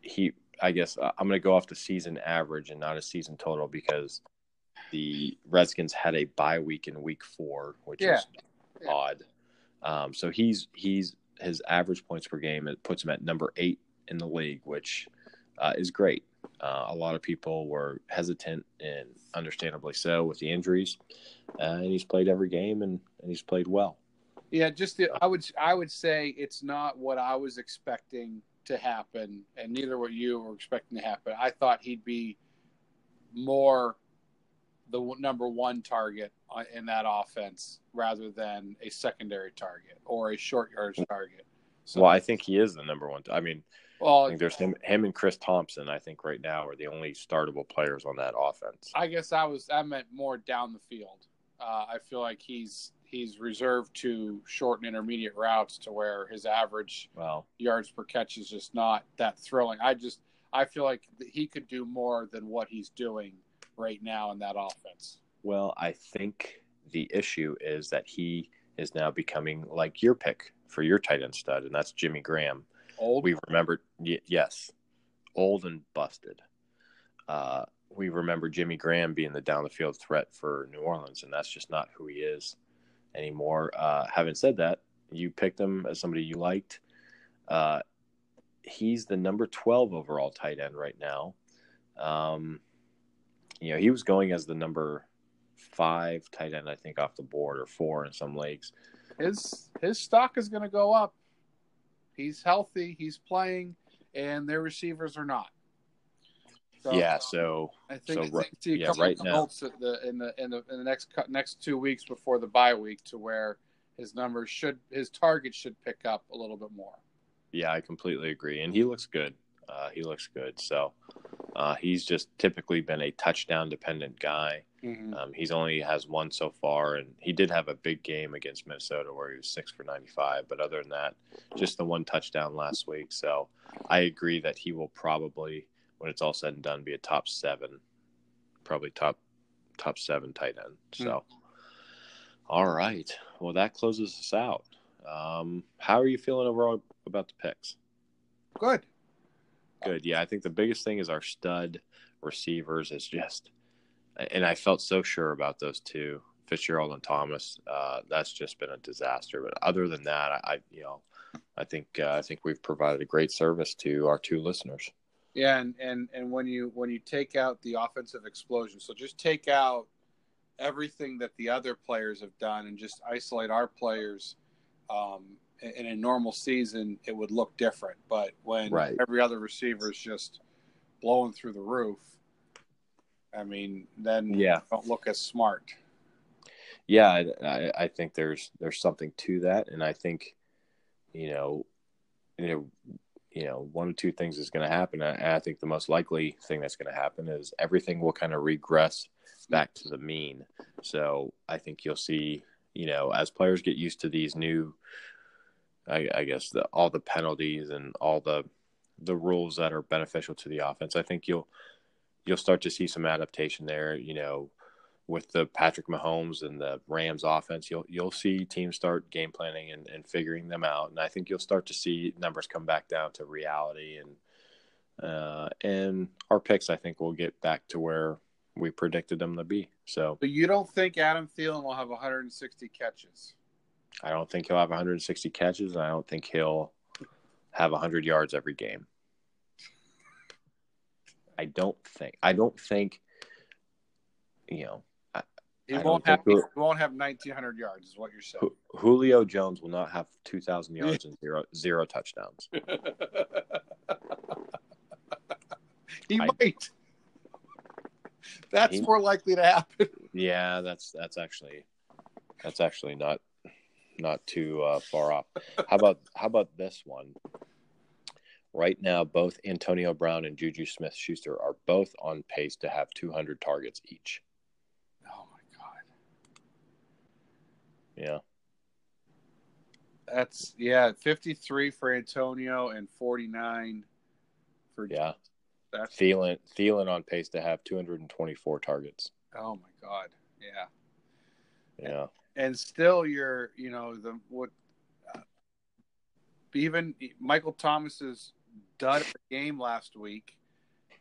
he. 0.01 0.33
I 0.63 0.71
guess 0.71 0.95
uh, 0.97 1.11
I'm 1.17 1.27
going 1.27 1.39
to 1.39 1.43
go 1.43 1.55
off 1.55 1.65
the 1.65 1.75
season 1.75 2.19
average 2.19 2.69
and 2.69 2.79
not 2.79 2.95
a 2.95 3.01
season 3.01 3.35
total 3.35 3.67
because 3.67 4.21
the 4.91 5.35
Redskins 5.49 5.91
had 5.91 6.15
a 6.15 6.25
bye 6.25 6.59
week 6.59 6.87
in 6.87 7.01
week 7.01 7.23
four, 7.23 7.75
which 7.85 8.01
Yeah. 8.01 8.17
is 8.19 8.27
odd. 8.87 9.23
Um, 9.81 10.13
so 10.13 10.29
he's 10.29 10.67
he's 10.73 11.15
his 11.39 11.61
average 11.67 12.05
points 12.05 12.27
per 12.27 12.37
game 12.37 12.67
it 12.67 12.83
puts 12.83 13.03
him 13.03 13.09
at 13.09 13.23
number 13.23 13.51
eight 13.57 13.79
in 14.09 14.19
the 14.19 14.27
league, 14.27 14.61
which 14.63 15.07
uh, 15.57 15.73
is 15.75 15.89
great. 15.89 16.23
Uh, 16.59 16.85
a 16.89 16.95
lot 16.95 17.15
of 17.15 17.21
people 17.23 17.67
were 17.67 17.99
hesitant 18.07 18.63
and 18.79 19.07
understandably 19.33 19.93
so 19.93 20.23
with 20.23 20.37
the 20.37 20.51
injuries, 20.51 20.99
uh, 21.59 21.63
and 21.63 21.85
he's 21.85 22.03
played 22.03 22.27
every 22.27 22.49
game 22.49 22.83
and, 22.83 22.99
and 23.21 23.31
he's 23.31 23.41
played 23.41 23.67
well. 23.67 23.97
Yeah, 24.51 24.69
just 24.69 24.97
the, 24.97 25.09
I 25.21 25.27
would 25.27 25.45
I 25.59 25.73
would 25.73 25.91
say 25.91 26.35
it's 26.37 26.61
not 26.61 26.97
what 26.97 27.17
I 27.17 27.35
was 27.35 27.57
expecting 27.57 28.41
to 28.65 28.77
happen, 28.77 29.41
and 29.57 29.71
neither 29.71 29.97
what 29.97 30.11
you 30.11 30.39
were 30.39 30.53
expecting 30.53 30.97
to 30.97 31.03
happen. 31.03 31.33
I 31.39 31.49
thought 31.51 31.79
he'd 31.81 32.03
be 32.03 32.37
more 33.33 33.95
the 34.91 35.15
number 35.19 35.47
one 35.47 35.81
target 35.81 36.33
in 36.73 36.85
that 36.85 37.05
offense 37.07 37.79
rather 37.93 38.29
than 38.29 38.75
a 38.81 38.89
secondary 38.89 39.51
target 39.51 39.97
or 40.05 40.33
a 40.33 40.37
short 40.37 40.71
yardage 40.75 41.05
target. 41.07 41.45
So, 41.85 42.01
Well, 42.01 42.11
I 42.11 42.19
think 42.19 42.41
he 42.41 42.59
is 42.59 42.75
the 42.75 42.83
number 42.83 43.09
one. 43.09 43.23
I 43.31 43.39
mean, 43.39 43.63
I 44.01 44.03
well, 44.03 44.27
think 44.27 44.39
there's 44.39 44.55
him, 44.55 44.75
him 44.83 45.05
and 45.05 45.15
Chris 45.15 45.37
Thompson. 45.37 45.87
I 45.87 45.97
think 45.97 46.23
right 46.25 46.41
now 46.41 46.67
are 46.67 46.75
the 46.75 46.87
only 46.87 47.13
startable 47.13 47.67
players 47.67 48.03
on 48.05 48.17
that 48.17 48.33
offense. 48.37 48.91
I 48.95 49.07
guess 49.07 49.31
I 49.31 49.45
was 49.45 49.69
I 49.71 49.81
meant 49.83 50.07
more 50.13 50.37
down 50.37 50.73
the 50.73 50.79
field. 50.89 51.27
Uh, 51.59 51.85
I 51.87 51.97
feel 52.09 52.19
like 52.19 52.41
he's 52.41 52.91
he's 53.11 53.39
reserved 53.39 53.93
to 53.93 54.41
short 54.47 54.79
and 54.79 54.87
intermediate 54.87 55.35
routes 55.35 55.77
to 55.79 55.91
where 55.91 56.27
his 56.27 56.45
average 56.45 57.09
Well, 57.13 57.45
yards 57.59 57.91
per 57.91 58.03
catch 58.03 58.37
is 58.37 58.49
just 58.49 58.73
not 58.73 59.03
that 59.17 59.37
thrilling. 59.37 59.79
I 59.81 59.93
just 59.93 60.21
I 60.53 60.65
feel 60.65 60.83
like 60.83 61.03
he 61.31 61.47
could 61.47 61.67
do 61.67 61.85
more 61.85 62.27
than 62.31 62.47
what 62.47 62.67
he's 62.69 62.89
doing 62.89 63.33
right 63.77 64.01
now 64.01 64.31
in 64.31 64.39
that 64.39 64.55
offense. 64.57 65.19
Well, 65.43 65.73
I 65.77 65.91
think 65.91 66.61
the 66.91 67.09
issue 67.13 67.55
is 67.61 67.89
that 67.89 68.07
he 68.07 68.49
is 68.77 68.95
now 68.95 69.11
becoming 69.11 69.63
like 69.69 70.01
your 70.01 70.15
pick 70.15 70.53
for 70.67 70.81
your 70.81 70.99
tight 70.99 71.21
end 71.21 71.35
stud, 71.35 71.63
and 71.63 71.73
that's 71.73 71.91
Jimmy 71.91 72.21
Graham. 72.21 72.65
Old, 72.97 73.23
We 73.23 73.35
remember, 73.47 73.81
y- 73.97 74.19
yes, 74.27 74.71
old 75.35 75.65
and 75.65 75.81
busted. 75.93 76.41
Uh, 77.27 77.63
we 77.89 78.09
remember 78.09 78.49
Jimmy 78.49 78.77
Graham 78.77 79.13
being 79.13 79.33
the 79.33 79.41
down 79.41 79.63
the 79.63 79.69
field 79.69 79.97
threat 79.97 80.27
for 80.33 80.69
New 80.71 80.79
Orleans, 80.79 81.23
and 81.23 81.31
that's 81.31 81.49
just 81.49 81.69
not 81.69 81.89
who 81.93 82.07
he 82.07 82.15
is 82.15 82.55
anymore. 83.15 83.71
Uh, 83.77 84.05
having 84.13 84.35
said 84.35 84.57
that, 84.57 84.79
you 85.11 85.29
picked 85.29 85.59
him 85.59 85.85
as 85.89 85.99
somebody 85.99 86.23
you 86.23 86.35
liked. 86.35 86.79
Uh, 87.47 87.81
he's 88.63 89.05
the 89.05 89.17
number 89.17 89.47
12 89.47 89.93
overall 89.93 90.31
tight 90.31 90.59
end 90.59 90.75
right 90.75 90.95
now. 90.99 91.35
Um, 91.97 92.59
you 93.59 93.73
know, 93.73 93.79
he 93.79 93.91
was 93.91 94.03
going 94.03 94.31
as 94.31 94.45
the 94.45 94.55
number 94.55 95.05
five 95.55 96.29
tight 96.31 96.53
end, 96.53 96.69
I 96.69 96.75
think, 96.75 96.99
off 96.99 97.15
the 97.15 97.23
board 97.23 97.59
or 97.59 97.65
four 97.65 98.05
in 98.05 98.11
some 98.11 98.35
leagues. 98.35 98.71
his 99.19 99.69
his 99.81 99.99
stock 99.99 100.37
is 100.37 100.49
going 100.49 100.63
to 100.63 100.69
go 100.69 100.93
up. 100.93 101.13
He's 102.15 102.41
healthy. 102.41 102.95
He's 102.97 103.17
playing, 103.17 103.75
and 104.13 104.47
their 104.47 104.61
receivers 104.61 105.17
are 105.17 105.25
not. 105.25 105.49
So, 106.83 106.93
yeah, 106.93 107.19
so 107.19 107.71
I 107.89 107.97
think, 107.97 108.31
so 108.31 108.39
I 108.39 108.41
think 108.43 108.55
see 108.59 108.73
a 108.73 108.77
yeah, 108.77 108.85
couple 108.87 109.03
right 109.03 109.19
of 109.19 109.23
now- 109.25 109.45
the, 109.45 109.99
in 110.07 110.17
the 110.17 110.33
in 110.37 110.49
the 110.49 110.63
in 110.71 110.77
the 110.79 110.83
next 110.83 111.09
next 111.29 111.61
two 111.61 111.77
weeks 111.77 112.03
before 112.03 112.39
the 112.39 112.47
bye 112.47 112.73
week 112.73 113.03
to 113.05 113.17
where 113.17 113.57
his 113.97 114.15
numbers 114.15 114.49
should 114.49 114.79
his 114.89 115.09
target 115.09 115.53
should 115.53 115.79
pick 115.83 115.99
up 116.05 116.23
a 116.33 116.37
little 116.37 116.57
bit 116.57 116.69
more. 116.75 116.95
yeah, 117.51 117.71
I 117.71 117.81
completely 117.81 118.31
agree, 118.31 118.61
and 118.61 118.73
he 118.73 118.83
looks 118.83 119.05
good. 119.05 119.33
Uh, 119.69 119.89
he 119.93 120.01
looks 120.03 120.27
good. 120.27 120.59
So 120.59 120.91
uh, 121.55 121.75
he's 121.75 122.03
just 122.03 122.27
typically 122.37 122.81
been 122.81 123.01
a 123.01 123.11
touchdown 123.11 123.69
dependent 123.69 124.19
guy. 124.19 124.63
Mm-hmm. 124.83 125.13
Um, 125.13 125.31
he's 125.33 125.51
only 125.51 125.79
has 125.81 126.07
one 126.07 126.31
so 126.31 126.49
far, 126.49 126.95
and 126.95 127.07
he 127.19 127.31
did 127.31 127.51
have 127.51 127.67
a 127.67 127.75
big 127.75 128.01
game 128.03 128.33
against 128.33 128.65
Minnesota 128.67 129.13
where 129.13 129.29
he 129.31 129.37
was 129.37 129.47
six 129.47 129.71
for 129.71 129.83
ninety 129.83 130.07
five. 130.07 130.45
But 130.49 130.59
other 130.59 130.81
than 130.81 130.89
that, 130.89 131.13
just 131.55 131.77
the 131.77 131.85
one 131.85 132.03
touchdown 132.05 132.55
last 132.55 132.87
week. 132.87 133.11
So 133.11 133.47
I 133.87 133.99
agree 133.99 134.41
that 134.41 134.57
he 134.57 134.71
will 134.73 134.89
probably, 134.89 135.67
when 136.01 136.09
it's 136.09 136.21
all 136.21 136.33
said 136.33 136.55
and 136.55 136.63
done, 136.63 136.83
be 136.83 136.93
a 136.93 136.97
top 136.97 137.27
seven, 137.27 137.79
probably 138.63 138.89
top 138.89 139.17
top 139.77 139.97
seven 139.97 140.33
tight 140.33 140.55
end. 140.57 140.75
So, 140.93 141.23
all 142.49 142.67
right, 142.67 143.09
well 143.39 143.53
that 143.53 143.73
closes 143.73 144.17
us 144.19 144.33
out. 144.33 144.65
Um, 145.07 145.63
how 145.77 145.99
are 145.99 146.07
you 146.07 146.17
feeling 146.17 146.47
overall 146.47 146.83
about 147.05 147.27
the 147.27 147.33
picks? 147.41 147.75
Good. 148.59 148.85
Good. 149.85 150.05
Yeah, 150.05 150.21
I 150.21 150.25
think 150.25 150.43
the 150.43 150.49
biggest 150.49 150.83
thing 150.83 150.99
is 150.99 151.09
our 151.09 151.21
stud 151.21 151.81
receivers 152.21 152.91
is 152.91 153.07
just, 153.07 153.51
and 154.31 154.45
I 154.45 154.55
felt 154.55 154.81
so 154.81 155.01
sure 155.01 155.31
about 155.31 155.59
those 155.59 155.79
two, 155.79 156.21
Fitzgerald 156.47 156.93
and 156.93 157.01
Thomas. 157.01 157.59
Uh, 157.65 158.01
that's 158.09 158.33
just 158.33 158.59
been 158.59 158.69
a 158.69 158.77
disaster. 158.77 159.41
But 159.41 159.53
other 159.63 159.87
than 159.87 160.03
that, 160.03 160.31
I, 160.31 160.39
I 160.43 160.57
you 160.69 160.83
know, 160.83 161.01
I 161.57 161.63
think 161.63 161.87
uh, 161.99 162.11
I 162.11 162.21
think 162.21 162.41
we've 162.43 162.61
provided 162.61 163.01
a 163.01 163.05
great 163.05 163.31
service 163.31 163.73
to 163.75 164.07
our 164.07 164.19
two 164.19 164.39
listeners. 164.39 164.91
Yeah, 165.33 165.59
and, 165.59 165.73
and 165.79 166.09
and 166.13 166.29
when 166.29 166.45
you 166.45 166.71
when 166.75 166.89
you 166.89 166.99
take 166.99 167.35
out 167.35 167.61
the 167.61 167.77
offensive 167.79 168.25
explosion, 168.25 168.79
so 168.79 168.93
just 168.93 169.17
take 169.17 169.47
out 169.47 169.87
everything 170.59 171.17
that 171.19 171.31
the 171.37 171.49
other 171.49 171.73
players 171.73 172.19
have 172.21 172.37
done 172.37 172.67
and 172.67 172.77
just 172.77 173.01
isolate 173.09 173.49
our 173.49 173.67
players. 173.67 174.35
Um, 174.89 175.37
in 175.61 175.85
a 175.85 175.95
normal 175.95 176.31
season, 176.31 176.97
it 177.05 177.15
would 177.15 177.29
look 177.31 177.55
different, 177.55 177.97
but 178.09 178.31
when 178.43 178.71
Right. 178.71 178.97
every 178.99 179.21
other 179.21 179.39
receiver 179.39 179.91
is 179.91 179.97
just 179.97 180.39
blowing 181.01 181.31
through 181.31 181.53
the 181.53 181.61
roof, 181.61 181.99
I 183.33 183.43
mean, 183.43 183.87
then 183.95 184.33
Yeah. 184.33 184.55
you 184.55 184.61
don't 184.71 184.87
look 184.87 185.05
as 185.07 185.19
smart. 185.19 185.71
Yeah, 186.87 187.09
I, 187.09 187.25
I, 187.45 187.71
I 187.83 187.87
think 187.87 188.15
there's 188.15 188.51
there's 188.59 188.79
something 188.79 189.11
to 189.17 189.39
that, 189.41 189.69
and 189.69 189.83
I 189.83 189.93
think, 189.93 190.35
you 191.13 191.29
know, 191.29 191.65
you 192.39 192.47
know, 192.47 192.97
you 193.31 193.45
know, 193.45 193.69
one 193.71 193.89
or 193.89 193.93
two 193.93 194.11
things 194.11 194.37
is 194.37 194.49
going 194.49 194.67
to 194.67 194.73
happen. 194.75 195.01
And 195.01 195.23
I 195.23 195.39
think 195.39 195.59
the 195.59 195.65
most 195.65 195.89
likely 195.89 196.37
thing 196.43 196.61
that's 196.61 196.75
going 196.75 196.93
to 196.93 196.99
happen 196.99 197.29
is 197.29 197.53
everything 197.57 198.01
will 198.01 198.11
kind 198.11 198.33
of 198.33 198.43
regress 198.43 199.07
back 199.49 199.73
to 199.75 199.89
the 199.89 199.97
mean. 199.97 200.45
So 200.81 201.33
I 201.47 201.57
think 201.57 201.85
you'll 201.85 201.95
see, 201.95 202.43
you 202.73 202.85
know, 202.85 203.11
as 203.11 203.29
players 203.29 203.61
get 203.61 203.77
used 203.77 204.01
to 204.01 204.09
these 204.09 204.35
new, 204.35 204.75
I, 205.87 206.07
I 206.13 206.23
guess 206.25 206.49
the, 206.49 206.63
all 206.73 206.89
the 206.89 206.99
penalties 206.99 207.69
and 207.69 207.93
all 207.99 208.19
the 208.19 208.43
the 209.03 209.15
rules 209.15 209.55
that 209.55 209.73
are 209.73 209.81
beneficial 209.81 210.35
to 210.35 210.47
the 210.47 210.59
offense. 210.59 210.95
I 210.95 211.01
think 211.01 211.27
you'll 211.27 211.47
you'll 212.25 212.37
start 212.37 212.61
to 212.61 212.69
see 212.69 212.85
some 212.85 213.05
adaptation 213.05 213.65
there. 213.65 213.95
You 213.95 214.13
know, 214.13 214.51
with 215.07 215.31
the 215.31 215.45
Patrick 215.45 215.87
Mahomes 215.87 216.43
and 216.43 216.59
the 216.59 216.79
Rams 216.87 217.23
offense, 217.23 217.69
you'll 217.69 217.85
you'll 217.87 218.11
see 218.11 218.45
teams 218.45 218.75
start 218.75 219.09
game 219.09 219.31
planning 219.31 219.71
and, 219.71 219.87
and 219.89 220.07
figuring 220.07 220.47
them 220.47 220.63
out, 220.63 220.89
and 220.89 220.99
I 220.99 221.07
think 221.07 221.29
you'll 221.29 221.39
start 221.39 221.65
to 221.67 221.73
see 221.73 222.13
numbers 222.17 222.47
come 222.47 222.65
back 222.65 222.87
down 222.87 223.11
to 223.13 223.25
reality, 223.25 223.97
and 223.97 225.09
uh, 225.09 225.49
and 225.61 226.07
our 226.29 226.39
picks 226.39 226.69
I 226.69 226.75
think 226.75 226.99
will 226.99 227.13
get 227.13 227.39
back 227.41 227.67
to 227.69 227.79
where 227.79 228.17
we 228.55 228.69
predicted 228.69 229.19
them 229.19 229.37
to 229.37 229.43
be. 229.43 229.69
So 229.85 230.17
But 230.19 230.29
you 230.29 230.47
don't 230.47 230.69
think 230.69 230.97
Adam 230.97 231.27
Thielen 231.27 231.63
will 231.63 231.73
have 231.73 231.89
160 231.89 232.67
catches? 232.69 233.33
I 234.03 234.09
don't 234.09 234.29
think 234.29 234.47
he'll 234.47 234.57
have 234.57 234.69
160 234.69 235.29
catches. 235.29 235.75
And 235.75 235.83
I 235.83 235.89
don't 235.89 236.07
think 236.07 236.25
he'll 236.25 236.71
have 237.51 237.71
100 237.71 238.05
yards 238.05 238.33
every 238.33 238.53
game. 238.53 238.87
I 241.37 241.45
don't 241.45 241.77
think. 241.83 242.17
I 242.21 242.33
don't 242.33 242.59
think. 242.59 243.01
You 244.47 244.65
know, 244.65 244.83
He 245.71 245.77
I 245.77 245.83
won't 245.83 246.05
have 246.05 246.19
he 246.25 246.35
won't 246.57 246.79
have 246.79 246.91
1900 246.91 247.57
yards, 247.57 247.87
is 247.87 247.97
what 247.97 248.11
you're 248.11 248.21
saying. 248.21 248.51
Julio 248.71 249.23
Jones 249.23 249.61
will 249.61 249.69
not 249.69 249.89
have 249.89 250.07
2,000 250.25 250.75
yards 250.75 251.05
and 251.05 251.17
zero 251.21 251.43
zero 251.55 251.85
touchdowns. 251.85 252.49
he 256.09 256.19
I- 256.19 256.27
might. 256.41 256.69
That's 258.51 258.75
He- 258.75 258.81
more 258.81 258.99
likely 258.99 259.35
to 259.35 259.43
happen. 259.43 259.87
Yeah, 260.11 260.59
that's 260.59 260.91
that's 260.91 261.17
actually 261.17 261.63
that's 262.43 262.59
actually 262.59 262.95
not 262.95 263.21
not 263.97 264.27
too 264.27 264.61
uh, 264.63 264.81
far 264.91 265.13
off. 265.13 265.27
How 265.69 265.77
about 265.77 266.01
how 266.17 266.27
about 266.27 266.49
this 266.57 266.81
one? 266.85 267.13
Right 268.51 268.77
now, 268.81 269.05
both 269.05 269.39
Antonio 269.45 269.93
Brown 269.93 270.25
and 270.25 270.35
Juju 270.35 270.65
Smith 270.65 270.93
Schuster 270.93 271.41
are 271.41 271.55
both 271.65 271.93
on 272.01 272.25
pace 272.27 272.57
to 272.57 272.67
have 272.67 272.89
200 272.95 273.39
targets 273.39 273.79
each. 273.85 274.21
Oh 275.07 275.25
my 275.31 275.39
god. 275.57 275.77
Yeah, 278.01 278.17
That's 280.11 280.55
yeah, 280.57 280.91
53 280.99 281.69
for 281.71 281.93
Antonio 281.93 282.69
and 282.69 282.89
49 282.97 283.83
for 284.75 284.87
yeah. 284.87 285.13
That's 285.71 285.95
Thielen 285.95 286.37
Thielen 286.57 286.89
on 286.89 287.03
pace 287.03 287.29
to 287.29 287.41
have 287.41 287.63
224 287.63 288.59
targets. 288.59 289.11
oh 289.37 289.55
my 289.55 289.87
god, 289.87 290.07
yeah. 290.41 290.65
Yeah. 291.77 292.05
And 292.35 292.57
still, 292.57 293.05
you're 293.05 293.51
you 293.55 293.69
know 293.69 293.95
the 293.95 294.19
what 294.29 294.49
uh, 295.15 295.19
even 296.53 296.95
Michael 297.19 297.53
Thomas's 297.53 298.33
dud 298.79 299.03
game 299.29 299.59
last 299.59 299.95
week. 299.95 300.37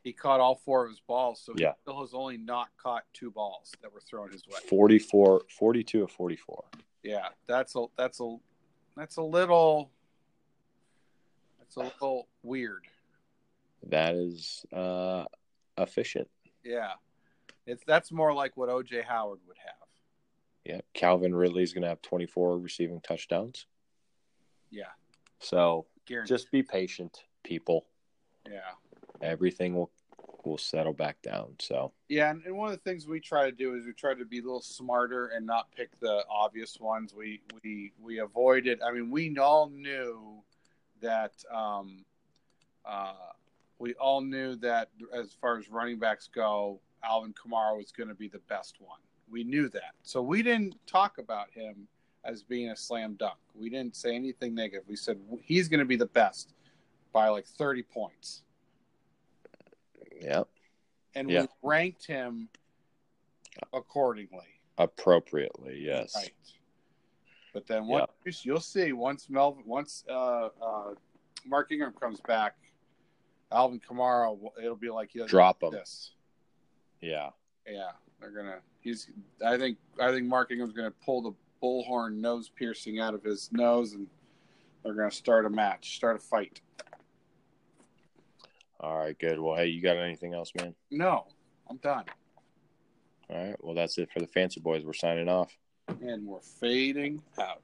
He 0.03 0.13
caught 0.13 0.41
all 0.41 0.57
four 0.57 0.85
of 0.85 0.91
his 0.91 1.01
balls, 1.01 1.41
so 1.45 1.53
Yeah. 1.57 1.73
he 1.73 1.81
still 1.83 2.01
has 2.01 2.15
only 2.15 2.39
not 2.39 2.69
caught 2.79 3.05
two 3.13 3.31
balls 3.31 3.73
that 3.83 3.93
were 3.93 4.01
thrown 4.01 4.31
his 4.33 4.47
way. 4.47 4.59
44 4.69 5.43
42 5.51 6.03
of 6.05 6.11
44. 6.11 6.65
Yeah, 7.03 7.29
that's 7.47 7.77
a 7.77 7.87
that's 7.97 8.21
a 8.21 8.37
that's 8.97 9.17
a 9.17 9.23
little 9.23 9.91
that's 11.59 11.77
a 11.77 11.81
little 11.81 12.29
weird. 12.43 12.87
That 13.89 14.15
is 14.15 14.65
uh 14.73 15.25
efficient. 15.79 16.29
Yeah, 16.65 16.93
it's 17.67 17.83
that's 17.87 18.11
more 18.13 18.33
like 18.35 18.57
what 18.57 18.69
OJ 18.69 19.05
Howard 19.05 19.41
would 19.47 19.57
have. 19.59 19.75
Yeah. 20.65 20.81
Calvin 20.93 21.35
Ridley's 21.35 21.73
going 21.73 21.83
to 21.83 21.89
have 21.89 22.03
24 22.03 22.59
receiving 22.59 23.01
touchdowns. 23.01 23.67
Yeah, 24.71 24.85
So, 25.41 25.87
guaranteed. 26.07 26.29
just 26.37 26.51
be 26.53 26.63
patient, 26.63 27.25
people. 27.43 27.87
yeah. 28.47 28.61
Everything 29.21 29.75
will 29.75 29.91
will 30.45 30.59
settle 30.59 30.93
back 30.93 31.21
down. 31.23 31.55
So, 31.59 31.93
Yeah, 32.09 32.31
and, 32.31 32.57
one 32.57 32.71
of 32.71 32.77
the 32.77 32.91
things 32.91 33.07
we 33.07 33.21
try 33.21 33.47
to 33.47 33.53
do 33.53 33.75
is 33.75 33.85
we 33.85 33.93
try 33.93 34.15
to 34.15 34.25
be 34.25 34.39
a 34.39 34.43
little 34.43 34.63
smarter 34.63 35.27
and 35.29 35.47
not 35.47 35.71
pick 35.77 35.99
the 36.01 36.25
obvious 36.31 36.79
ones. 36.81 37.15
We 37.15 37.41
we 37.63 37.93
we 38.01 38.19
avoided. 38.19 38.81
I 38.83 38.93
mean, 38.93 39.11
we 39.11 39.37
all 39.39 39.69
knew 39.71 40.43
that. 41.01 41.33
Um, 41.53 42.05
uh, 42.85 43.13
we 43.79 43.95
all 43.95 44.21
knew 44.21 44.57
that 44.57 44.91
as 45.15 45.33
far 45.41 45.59
as 45.59 45.71
running 45.71 45.99
backs 45.99 46.29
go, 46.35 46.81
Alvin 47.03 47.33
Kamara 47.33 47.77
was 47.77 47.93
going 47.93 48.09
to 48.09 48.15
be 48.15 48.29
the 48.29 48.41
best 48.41 48.77
one. 48.79 49.01
We 49.31 49.45
knew 49.45 49.69
that, 49.71 49.95
so 50.03 50.23
we 50.23 50.43
didn't 50.43 50.75
talk 50.87 51.19
about 51.19 51.51
him 51.51 51.87
as 52.25 52.43
being 52.43 52.71
a 52.71 52.77
slam 52.77 53.15
dunk. 53.15 53.39
We 53.55 53.71
didn't 53.71 53.97
say 53.97 54.15
anything 54.15 54.55
negative. 54.55 54.85
We 54.87 54.97
said 54.97 55.19
he's 55.43 55.69
going 55.69 55.81
to 55.81 55.87
be 55.87 55.97
the 55.97 56.07
best 56.07 56.53
by 57.13 57.29
like 57.29 57.47
thirty 57.47 57.83
points 57.83 58.43
yeah, 60.21 60.43
and 61.15 61.31
Yeah. 61.31 61.43
we 61.43 61.49
ranked 61.69 62.07
him 62.07 62.49
accordingly. 63.73 64.47
appropriately. 64.79 65.79
Yes. 65.85 66.15
Right. 66.17 66.33
But 67.53 67.67
then 67.67 67.87
once 67.87 68.11
you'll 68.45 68.61
see 68.61 68.93
once 68.93 69.29
Melvin 69.29 69.65
once 69.67 70.05
uh, 70.09 70.49
uh, 70.63 70.95
Mark 71.45 71.73
Ingram 71.73 71.93
comes 71.95 72.21
back, 72.21 72.57
Alvin 73.51 73.81
Kamara 73.81 74.39
it'll 74.63 74.77
be 74.77 74.89
like 74.91 75.11
he'll 75.13 75.27
Drop 75.27 75.63
him. 75.63 75.73
This. 75.73 76.13
Yeah. 77.01 77.31
Yeah, 77.67 77.91
they're 78.21 78.31
gonna. 78.31 78.61
He's. 78.81 79.11
I 79.45 79.59
think. 79.59 79.79
I 80.01 80.11
think 80.13 80.27
Mark 80.27 80.51
Ingram's 80.53 80.73
gonna 80.73 80.93
pull 81.05 81.23
the 81.23 81.33
bullhorn 81.63 82.15
nose 82.15 82.49
piercing 82.49 83.01
out 83.01 83.15
of 83.15 83.23
his 83.23 83.51
nose, 83.53 83.93
and 83.95 84.07
they're 84.83 84.95
gonna 84.95 85.11
start 85.11 85.45
a 85.45 85.51
match, 85.51 85.97
start 85.97 86.17
a 86.17 86.21
fight. 86.21 86.61
All 88.81 88.99
right, 88.99 89.19
good. 89.19 89.39
Well, 89.39 89.57
hey, 89.57 89.67
you 89.67 89.83
got 89.83 89.97
anything 89.99 90.33
else, 90.35 90.53
man? 90.59 90.75
No, 90.91 91.27
I'm 91.69 91.77
done, 91.79 92.05
All 93.29 93.37
right. 93.37 93.57
Well, 93.65 93.75
that's 93.75 93.99
it 93.99 94.11
for 94.11 94.21
the 94.21 94.27
Fancy 94.27 94.61
Boys. 94.61 94.85
We're 94.85 94.95
signing 94.95 95.29
off. 95.29 95.55
and 95.89 96.25
we're 96.27 96.41
fading 96.41 97.23
out. 97.39 97.63